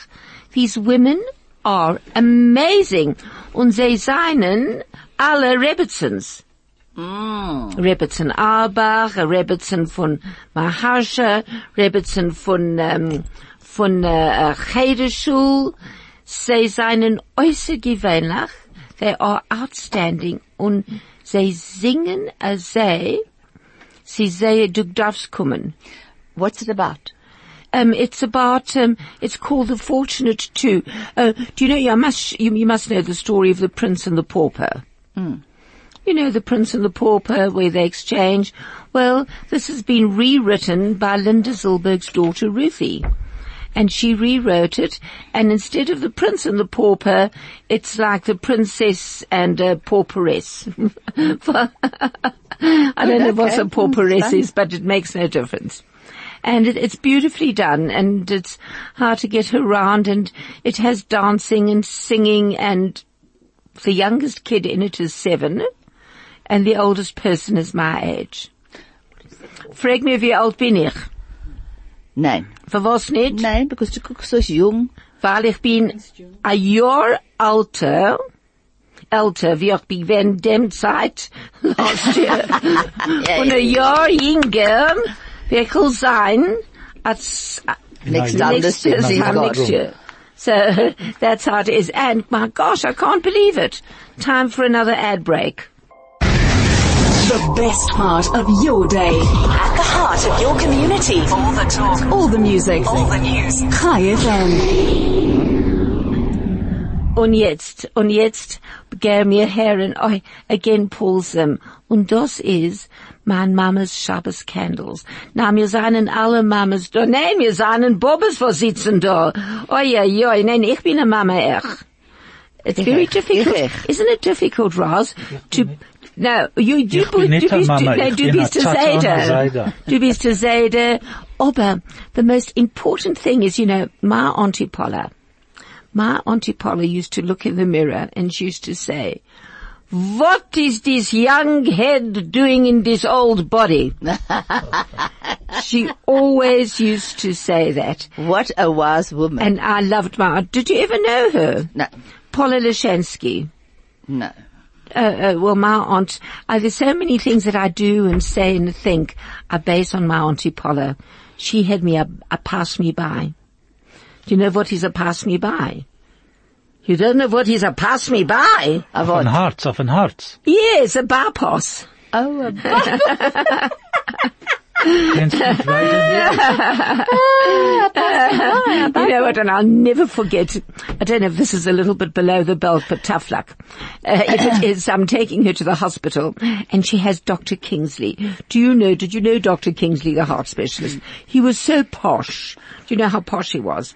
These 0.52 0.84
women 0.84 1.18
are 1.62 2.00
amazing. 2.14 3.16
Und 3.52 3.72
sie 3.72 3.96
seinen 3.96 4.82
alle 5.16 5.60
Rebbitzens. 5.60 6.44
Rebbitzen 6.96 8.30
Arbach, 8.30 9.16
Rebbitzen 9.16 9.86
von 9.86 10.20
Maharsha, 10.54 11.42
Rebbitzen 11.76 12.30
von, 12.32 12.78
ähm, 12.78 13.24
von, 13.58 14.04
äh, 14.04 14.54
Chedeschul. 14.54 15.74
Sie 16.24 16.68
seinen 16.68 17.20
äußer 17.36 17.78
gewöhnlich. 17.78 18.50
They 19.00 19.14
are 19.18 19.42
outstanding. 19.48 20.40
Und 20.56 20.84
sie 21.22 21.52
singen 21.52 22.30
als 22.38 22.72
sie, 22.72 23.20
sie 24.04 24.28
sehe, 24.28 24.70
du 24.70 24.84
darfst 24.84 25.32
kommen. 25.32 25.74
What's 26.36 26.62
it 26.62 26.70
about? 26.70 27.12
Um, 27.72 27.92
it's 27.92 28.22
about, 28.22 28.76
um, 28.76 28.96
it's 29.20 29.36
called 29.36 29.66
The 29.66 29.76
Fortunate 29.76 30.48
Two. 30.54 30.82
Uh, 31.16 31.32
do 31.56 31.64
you 31.64 31.68
know, 31.68 31.76
you 31.76 31.96
must, 31.96 32.38
you, 32.38 32.54
you 32.54 32.66
must 32.66 32.88
know 32.88 33.02
the 33.02 33.14
story 33.14 33.50
of 33.50 33.58
the 33.58 33.68
prince 33.68 34.06
and 34.06 34.16
the 34.16 34.22
pauper. 34.22 34.84
You 36.04 36.14
know, 36.14 36.30
the 36.30 36.40
prince 36.40 36.74
and 36.74 36.84
the 36.84 36.90
pauper 36.90 37.50
where 37.50 37.70
they 37.70 37.84
exchange. 37.84 38.52
Well, 38.92 39.26
this 39.50 39.68
has 39.68 39.82
been 39.82 40.16
rewritten 40.16 40.94
by 40.94 41.16
Linda 41.16 41.50
Zilberg's 41.50 42.12
daughter 42.12 42.50
Ruthie. 42.50 43.04
And 43.76 43.90
she 43.90 44.14
rewrote 44.14 44.78
it, 44.78 45.00
and 45.32 45.50
instead 45.50 45.90
of 45.90 46.00
the 46.00 46.10
prince 46.10 46.46
and 46.46 46.60
the 46.60 46.64
pauper, 46.64 47.30
it's 47.68 47.98
like 47.98 48.24
the 48.24 48.36
princess 48.36 49.24
and 49.32 49.58
a 49.60 49.74
pauperess. 49.74 50.68
I 52.60 53.06
don't 53.06 53.20
know 53.20 53.32
what 53.32 53.58
a 53.58 53.64
pauperess 53.64 54.32
is, 54.32 54.52
but 54.52 54.72
it 54.72 54.84
makes 54.84 55.16
no 55.16 55.26
difference. 55.26 55.82
And 56.44 56.68
it, 56.68 56.76
it's 56.76 56.94
beautifully 56.94 57.52
done, 57.52 57.90
and 57.90 58.30
it's 58.30 58.58
hard 58.94 59.18
to 59.20 59.28
get 59.28 59.52
around, 59.52 60.06
and 60.06 60.30
it 60.62 60.76
has 60.76 61.02
dancing 61.02 61.68
and 61.70 61.84
singing, 61.84 62.56
and 62.56 63.02
the 63.82 63.92
youngest 63.92 64.44
kid 64.44 64.66
in 64.66 64.82
it 64.82 65.00
is 65.00 65.14
seven, 65.14 65.64
and 66.46 66.66
the 66.66 66.76
oldest 66.76 67.14
person 67.14 67.56
is 67.56 67.74
my 67.74 68.02
age. 68.02 68.50
Frag 69.72 70.02
mir, 70.02 70.20
wie 70.20 70.34
alt 70.34 70.56
bin 70.56 70.76
ich? 70.76 70.94
Nein. 72.14 72.46
Für 72.68 72.84
was 72.84 73.10
nicht? 73.10 73.40
Nein, 73.40 73.68
because 73.68 73.90
du 73.90 74.00
guckst 74.00 74.30
so 74.30 74.38
jung. 74.38 74.90
Weil 75.20 75.46
ich 75.46 75.60
bin 75.60 76.00
ein 76.42 76.60
Jahr 76.60 77.18
alter, 77.38 78.18
älter, 79.10 79.58
wie 79.60 79.70
ich 79.70 79.82
bin 79.82 80.06
während 80.06 80.44
dem 80.44 80.70
Zeit, 80.70 81.30
last 81.62 82.16
year. 82.16 82.44
Und 83.40 83.52
a 83.52 83.56
Jahr 83.56 84.10
jünger, 84.10 84.94
wie 85.48 85.56
ich 85.56 85.74
will 85.74 85.90
sein, 85.90 86.56
als, 87.02 87.62
Next 88.06 88.34
No, 88.34 88.50
time 88.50 88.60
next 88.60 88.84
year, 88.84 89.00
year, 89.00 89.32
next 89.32 89.68
year. 89.68 89.94
So 90.36 90.52
that's 91.20 91.44
how 91.46 91.60
it 91.60 91.68
is. 91.68 91.90
And 91.90 92.30
my 92.30 92.48
gosh, 92.48 92.84
I 92.84 92.92
can't 92.92 93.22
believe 93.22 93.56
it. 93.56 93.80
Time 94.20 94.50
for 94.50 94.64
another 94.64 94.92
ad 94.92 95.24
break. 95.24 95.68
The 97.34 97.52
best 97.56 97.90
part 97.90 98.32
of 98.32 98.46
your 98.62 98.86
day. 98.86 99.08
At 99.08 99.74
the 99.74 99.82
heart 99.82 100.24
of 100.24 100.40
your 100.40 100.56
community. 100.56 101.18
All 101.18 101.50
the 101.50 101.64
talk. 101.68 102.00
All 102.12 102.28
the 102.28 102.38
music. 102.38 102.86
All 102.86 103.06
the 103.06 103.18
news. 103.18 103.60
Chai 103.76 104.14
FM. 104.14 104.50
Und 107.16 107.34
jetzt, 107.34 107.90
und 107.94 108.10
jetzt 108.10 108.60
gehen 109.00 109.30
wir 109.30 109.52
hören 109.52 109.96
oh, 110.00 110.20
again 110.48 110.88
Paulsum. 110.88 111.58
Und 111.88 112.12
das 112.12 112.38
ist 112.38 112.88
mein 113.24 113.56
Mamas 113.56 113.98
Shabbos 113.98 114.46
Candles. 114.46 115.04
Na, 115.34 115.52
wir 115.52 115.66
seien 115.66 116.08
alle 116.08 116.44
Mamas 116.44 116.92
da. 116.92 117.04
Nein, 117.04 117.40
wir 117.40 117.52
seien 117.52 117.98
Bobbes, 117.98 118.40
was 118.40 118.60
sitzen 118.60 119.00
da. 119.00 119.32
Oi, 119.68 119.98
oi, 119.98 120.24
oi, 120.24 120.44
nein, 120.44 120.62
ich 120.62 120.84
bin 120.84 120.98
eine 121.00 121.06
Mama, 121.06 121.58
ich. 121.58 121.84
It's 122.64 122.80
very 122.80 123.06
difficult. 123.06 123.70
Isn't 123.88 124.08
it 124.08 124.22
difficult, 124.22 124.76
Ross, 124.78 125.14
to, 125.50 125.66
no, 126.16 126.48
you, 126.56 126.76
you, 126.76 127.02
Ich 127.02 127.10
bin 127.10 127.30
nicht 127.30 127.50
du 127.50 127.54
eine 127.54 127.58
bist, 127.58 127.68
no, 127.68 127.92
ich 127.92 128.16
du 128.16 128.24
bin 128.24 128.32
bist 128.32 128.56
eine 128.56 128.68
eine 128.68 128.74
Tata 128.74 128.92
und 128.92 129.06
eine 129.06 129.26
Seide. 129.26 129.52
Seide. 129.52 129.72
Du 129.86 130.00
bist 130.00 130.44
eine 130.44 131.00
Aber 131.38 131.82
the 132.14 132.22
most 132.22 132.52
important 132.56 133.18
thing 133.18 133.42
is, 133.42 133.58
you 133.58 133.66
know, 133.66 133.88
my 134.02 134.28
Auntie 134.28 134.66
Paula, 134.66 135.10
my 135.92 136.20
Auntie 136.26 136.52
Paula 136.52 136.84
used 136.84 137.12
to 137.14 137.22
look 137.22 137.44
in 137.44 137.56
the 137.56 137.66
mirror 137.66 138.08
and 138.14 138.32
she 138.32 138.44
used 138.44 138.64
to 138.64 138.74
say, 138.74 139.20
what 139.90 140.56
is 140.56 140.82
this 140.82 141.12
young 141.12 141.64
head 141.64 142.30
doing 142.32 142.66
in 142.66 142.82
this 142.82 143.04
old 143.04 143.50
body? 143.50 143.94
she 145.62 145.90
always 146.06 146.80
used 146.80 147.18
to 147.20 147.34
say 147.34 147.72
that. 147.72 148.08
What 148.16 148.50
a 148.56 148.70
wise 148.70 149.12
woman. 149.12 149.44
And 149.44 149.60
I 149.60 149.80
loved 149.80 150.18
my, 150.18 150.42
did 150.42 150.70
you 150.70 150.78
ever 150.80 151.00
know 151.00 151.30
her? 151.30 151.70
no, 151.74 151.86
Paula 152.32 152.60
Lashansky. 152.60 153.48
no. 154.08 154.30
Uh, 154.94 154.98
uh, 154.98 155.34
well, 155.38 155.56
my 155.56 155.74
aunt, 155.74 156.20
uh, 156.48 156.58
there's 156.58 156.76
so 156.76 156.94
many 156.94 157.18
things 157.18 157.44
that 157.44 157.56
I 157.56 157.68
do 157.68 158.06
and 158.06 158.22
say 158.22 158.56
and 158.56 158.74
think 158.74 159.16
are 159.50 159.58
based 159.58 159.94
on 159.94 160.06
my 160.06 160.18
auntie 160.18 160.50
Paula. 160.50 160.96
She 161.36 161.64
had 161.64 161.82
me 161.82 161.96
a, 161.96 162.08
a 162.30 162.38
pass 162.38 162.78
me 162.78 162.92
by. 162.92 163.34
Do 164.26 164.34
you 164.34 164.36
know 164.36 164.50
what 164.50 164.72
is 164.72 164.84
a 164.84 164.90
pass 164.90 165.26
me 165.26 165.36
by? 165.36 165.84
You 166.84 166.96
don't 166.96 167.16
know 167.16 167.28
what 167.28 167.48
is 167.48 167.62
a 167.62 167.72
pass 167.72 168.08
me 168.10 168.24
by? 168.24 168.84
Of 168.94 169.08
Auf 169.08 169.14
what? 169.16 169.26
ein 169.26 169.32
Herz, 169.34 169.66
auf. 169.66 169.80
Yes, 170.44 170.96
a 170.96 171.02
bypass. 171.02 171.86
Oh, 172.12 172.42
a 172.46 172.52
bu- 172.52 173.68
You 178.96 179.08
know 179.08 179.22
what, 179.22 179.38
and 179.38 179.50
I'll 179.50 179.64
never 179.64 180.06
forget, 180.06 180.56
I 181.00 181.04
don't 181.04 181.20
know 181.20 181.26
if 181.26 181.36
this 181.36 181.54
is 181.54 181.66
a 181.66 181.72
little 181.72 181.94
bit 181.94 182.14
below 182.14 182.44
the 182.44 182.56
belt, 182.56 182.84
but 182.88 183.02
tough 183.02 183.30
luck. 183.30 183.56
Uh, 184.04 184.22
if 184.28 184.40
it 184.40 184.64
is, 184.64 184.88
I'm 184.88 185.06
taking 185.06 185.44
her 185.44 185.52
to 185.52 185.64
the 185.64 185.74
hospital, 185.74 186.34
and 186.40 186.86
she 186.86 186.98
has 186.98 187.20
Dr. 187.20 187.56
Kingsley. 187.56 188.34
Do 188.48 188.60
you 188.60 188.74
know, 188.74 188.94
did 188.94 189.14
you 189.14 189.20
know 189.20 189.38
Dr. 189.38 189.72
Kingsley, 189.72 190.14
the 190.14 190.24
heart 190.24 190.48
specialist? 190.48 190.98
He 191.26 191.40
was 191.40 191.58
so 191.58 191.82
posh. 191.84 192.56
Do 192.86 192.94
you 192.94 192.96
know 192.96 193.08
how 193.08 193.20
posh 193.20 193.52
he 193.52 193.60
was? 193.60 193.94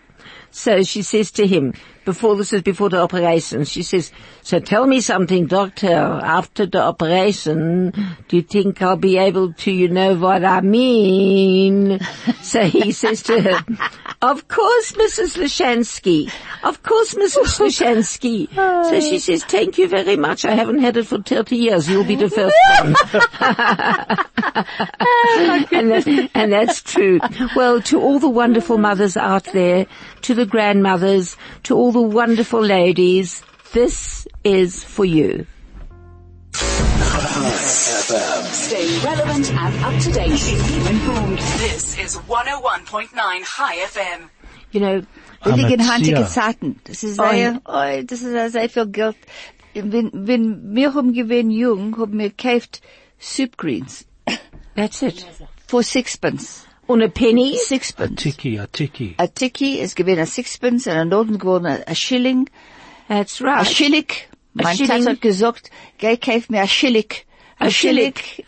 So 0.50 0.83
she 0.83 1.02
says 1.02 1.30
to 1.33 1.47
him, 1.47 1.75
before 2.09 2.37
this 2.37 2.55
is 2.55 2.62
before 2.62 2.88
the 2.88 2.99
operation, 2.99 3.65
she 3.65 3.83
says, 3.83 4.11
so 4.41 4.59
tell 4.59 4.87
me 4.87 4.99
something, 5.03 5.47
doctor, 5.47 5.93
after 5.93 6.65
the 6.65 6.81
operation, 6.81 7.93
do 8.29 8.37
you 8.37 8.43
think 8.43 8.81
I'll 8.81 8.97
be 8.97 9.19
able 9.19 9.53
to, 9.53 9.71
you 9.71 9.88
know 9.88 10.15
what 10.15 10.43
I 10.43 10.62
mean? 10.62 12.00
so 12.43 12.65
he 12.65 12.93
says 12.93 13.23
to 13.25 13.43
her, 13.43 13.62
of 14.23 14.49
course, 14.49 14.93
Mrs. 14.93 15.37
Lashansky. 15.37 16.33
Of 16.65 16.83
course, 16.83 17.12
Mrs. 17.12 17.61
Lashansky. 17.61 18.49
So 18.88 19.00
she 19.00 19.19
says, 19.19 19.45
thank 19.45 19.77
you 19.77 19.87
very 19.87 20.17
much. 20.17 20.47
I 20.47 20.53
haven't 20.53 20.79
had 20.79 20.97
it 20.97 21.07
for 21.07 21.21
30 21.21 21.57
years. 21.57 21.91
You'll 21.91 22.05
be 22.05 22.17
the 22.17 22.31
first 22.31 22.57
one. 22.81 22.97
and, 25.73 25.91
that, 25.91 26.31
and 26.33 26.53
that's 26.53 26.81
true. 26.81 27.21
Well, 27.55 27.83
to 27.83 28.00
all 28.00 28.19
the 28.19 28.31
wonderful 28.31 28.79
mothers 28.79 29.17
out 29.19 29.45
there, 29.53 29.87
to 30.23 30.35
the 30.35 30.47
grandmothers, 30.47 31.37
to 31.65 31.77
all 31.77 31.93
the 31.93 31.98
wonderful 32.02 32.61
ladies, 32.62 33.43
this 33.73 34.26
is 34.45 34.83
for 34.85 35.05
you. 35.05 35.47
Stay 37.69 38.99
relevant 39.05 39.52
and 39.52 39.85
up 39.85 40.00
to 40.02 40.12
date. 40.12 40.31
Keep 40.38 40.90
informed. 40.90 41.38
This 41.38 41.99
is 41.99 42.17
101.9 42.17 43.11
Chai 43.45 43.76
FM. 43.87 44.28
You 44.73 44.81
know, 44.81 45.02
Billige 45.45 45.75
Amateur. 45.75 45.85
handige 45.85 46.26
Zeiten. 46.28 46.81
Das 46.85 47.02
ist 47.05 47.19
Oh, 47.21 47.31
sehr, 47.31 47.61
oh, 47.67 48.02
das 48.02 48.23
ist 48.23 48.31
sehr, 48.33 48.50
sehr 48.50 48.69
viel 48.69 48.87
Geld. 48.87 49.17
Wenn, 49.75 50.11
wenn 50.26 50.75
wir 50.75 50.95
haben 50.95 51.12
gewesen 51.12 51.50
jung, 51.50 51.97
haben 51.99 52.19
wir 52.19 52.31
gekauft 52.31 52.81
Soup 53.21 53.57
Greens 53.57 54.05
that's 54.75 55.02
it. 55.02 55.25
for 55.67 55.83
sixpence. 55.83 56.64
Und 56.88 57.02
a 57.02 57.09
penny, 57.09 57.52
A 57.54 57.59
Sixpence. 57.59 58.23
tiki, 58.23 58.59
a 58.59 58.66
tiki. 58.66 59.14
A 59.18 59.26
Tiki 59.28 59.78
ist 59.78 59.95
gewesen 59.95 60.21
a 60.21 60.26
Sixpence 60.26 60.87
und 60.87 60.95
ein 60.95 61.09
Noten 61.09 61.38
geworden 61.38 61.66
a, 61.66 61.78
a 61.87 61.95
Schilling. 61.95 62.49
that's 63.09 63.40
A 63.42 63.45
right. 63.45 63.66
Schillig. 63.66 64.28
Mein 64.54 64.76
Schilling. 64.76 65.04
Tat 65.04 65.12
hat 65.14 65.21
gesagt, 65.21 65.71
geh 65.99 66.16
kauf 66.16 66.49
mir 66.49 66.62
a 66.62 66.66
Schillig. 66.66 67.26
A 67.61 67.66
A 67.66 67.71
Schillig. 67.71 68.45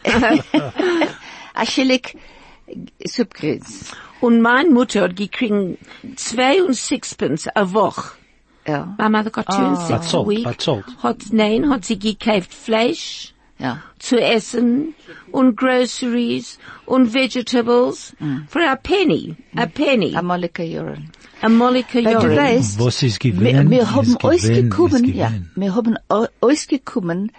a 1.55 1.67
Schillig 1.67 2.17
Soup 3.07 3.33
Greens. 3.35 3.93
Und 4.21 4.41
mein 4.41 4.73
Mutter 4.73 5.03
hat 5.03 5.17
gekriegt 5.17 5.79
zwei 6.17 6.63
und 6.63 6.75
sixpence 6.75 7.47
a 7.55 7.73
Woche. 7.73 8.13
Ja. 8.67 8.95
My 8.99 9.09
mother 9.09 9.31
got 9.31 9.47
two 9.47 9.57
and 9.57 9.79
six 9.79 10.15
a 10.15 10.27
week. 10.27 10.47
Hat, 11.03 11.25
nein, 11.33 11.69
hat 11.71 11.85
sie 11.85 11.99
gekauft 11.99 12.53
Fleisch 12.55 13.35
Ja. 13.61 13.83
zu 13.99 14.17
essen 14.21 14.95
und 15.33 15.57
groceries 15.57 16.59
und 16.87 17.13
vegetables 17.13 18.17
for 18.49 18.63
a 18.63 18.77
penny. 18.77 19.37
A 19.57 19.67
penny. 19.67 20.15
A 20.17 20.23
Molika 20.23 20.63
Juren. 20.63 21.11
A 21.43 21.49
Molika 21.49 21.99
Weil 21.99 22.05
du 22.05 22.11
Joren. 22.29 22.37
weißt, 22.37 22.79
Was 22.81 23.03
ist 23.03 23.23
wir, 23.23 23.33
gewesen? 23.33 23.71
wir 23.71 23.91
haben 23.91 24.17
ausgekommen, 24.17 25.05
ist 25.05 25.15
ja, 25.15 25.33
wir 25.55 25.75
haben 25.75 25.97
au- 26.09 26.27
ausgekommen 26.41 27.33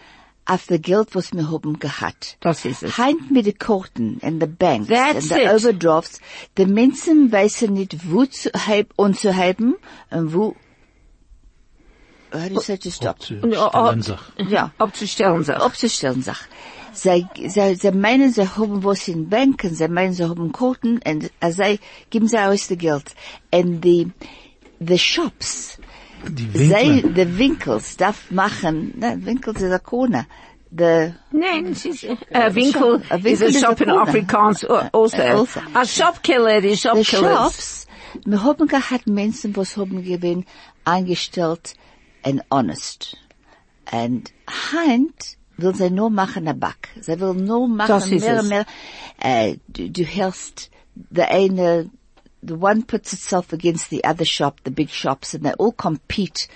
auf 0.45 0.65
der 0.67 0.79
Geld, 0.79 1.09
was 1.13 1.33
wir 1.33 1.49
haben 1.51 1.79
gehabt. 1.79 2.37
Das 2.41 2.65
ist 2.65 2.83
es. 2.83 2.97
Heint 2.97 3.31
mit 3.31 3.45
den 3.45 3.57
Karten 3.57 4.19
and 4.23 4.41
the 4.41 4.47
banks 4.47 4.89
That's 4.89 5.31
and 5.31 5.39
the 5.41 5.41
it. 5.45 5.49
overdrafts. 5.53 6.19
Die 6.57 6.65
Menschen 6.65 7.31
wissen 7.31 7.73
nicht, 7.73 8.11
wo 8.11 8.25
zu 8.25 8.49
anzuheben 8.97 9.75
und 10.09 10.33
wo, 10.33 10.43
how 10.45 10.55
do 10.55 10.55
you 10.55 10.70
say 12.61 12.77
to 12.77 12.89
stop? 12.91 13.21
Stellen 13.23 14.01
sich. 14.01 14.19
Ja. 14.49 14.71
Abzustellen 14.77 15.43
sich. 15.43 15.55
Abzustellen 15.55 16.21
sich. 16.21 16.37
Sie, 16.93 17.25
sie, 17.47 17.75
sie 17.75 17.91
meinen, 17.91 18.31
sie 18.33 18.45
haben 18.47 18.83
was 18.83 19.07
in 19.07 19.29
Banken, 19.29 19.73
sie 19.73 19.87
meinen, 19.87 20.13
sie 20.13 20.25
haben 20.27 20.51
Karten 20.51 20.99
und 21.05 21.31
äh, 21.39 21.51
sie 21.51 21.79
geben 22.09 22.27
sie 22.27 22.37
aus 22.37 22.67
das 22.67 22.77
Geld. 22.77 23.15
Und 23.53 23.79
die, 23.81 24.11
the 24.79 24.97
shops, 24.97 25.77
Die 26.27 26.49
sie, 26.53 26.69
Winkler. 26.69 27.11
the 27.15 27.37
Winkels, 27.37 27.95
darf 27.95 28.29
machen, 28.29 28.93
ne, 28.97 29.17
Winkels 29.23 29.61
ist 29.61 29.71
a 29.71 29.79
corner. 29.79 30.25
The, 30.69 31.13
Nein, 31.31 31.67
es 31.71 31.85
ist, 31.85 32.05
a 32.33 32.53
Winkel 32.53 33.01
A 33.09 33.15
is 33.15 33.23
Winkel 33.23 33.43
a 33.43 33.47
is 33.47 33.59
shop 33.59 33.79
a 33.79 33.83
in 33.83 33.89
corner. 33.89 34.11
Afrikaans 34.11 34.63
uh, 34.65 34.89
also. 34.93 35.21
Also. 35.21 35.59
A 35.73 35.85
shop 35.85 36.21
killer, 36.21 36.61
die 36.61 36.75
shop 36.75 36.95
the 36.97 37.03
killers. 37.03 37.33
shops, 37.33 37.87
wir 38.25 38.43
haben 38.43 38.67
gehabt 38.67 39.07
Menschen, 39.07 39.55
was 39.55 39.77
haben 39.77 40.03
gewinn, 40.03 40.45
eingestellt 40.85 41.73
and 42.23 42.41
honest. 42.51 43.15
And 43.91 44.31
Heint 44.47 45.35
will 45.57 45.73
sie 45.73 45.89
nur 45.89 46.09
machen 46.09 46.47
a 46.47 46.53
Back. 46.53 46.89
Sie 46.99 47.19
will 47.19 47.33
nur 47.33 47.67
machen 47.67 48.19
mehr 48.19 48.43
mehr. 48.43 48.65
Äh, 49.21 49.53
uh, 49.53 49.57
du, 49.71 49.89
du 49.89 50.03
hörst, 50.03 50.69
the 51.11 51.29
eine, 51.29 51.89
the 52.43 52.55
one 52.55 52.83
puts 52.83 53.13
itself 53.13 53.53
against 53.53 53.89
the 53.89 54.03
other 54.03 54.25
shop, 54.25 54.61
the 54.63 54.71
big 54.71 54.89
shops, 54.89 55.33
and 55.33 55.43
they 55.43 55.53
all 55.53 55.71
compete. 55.71 56.47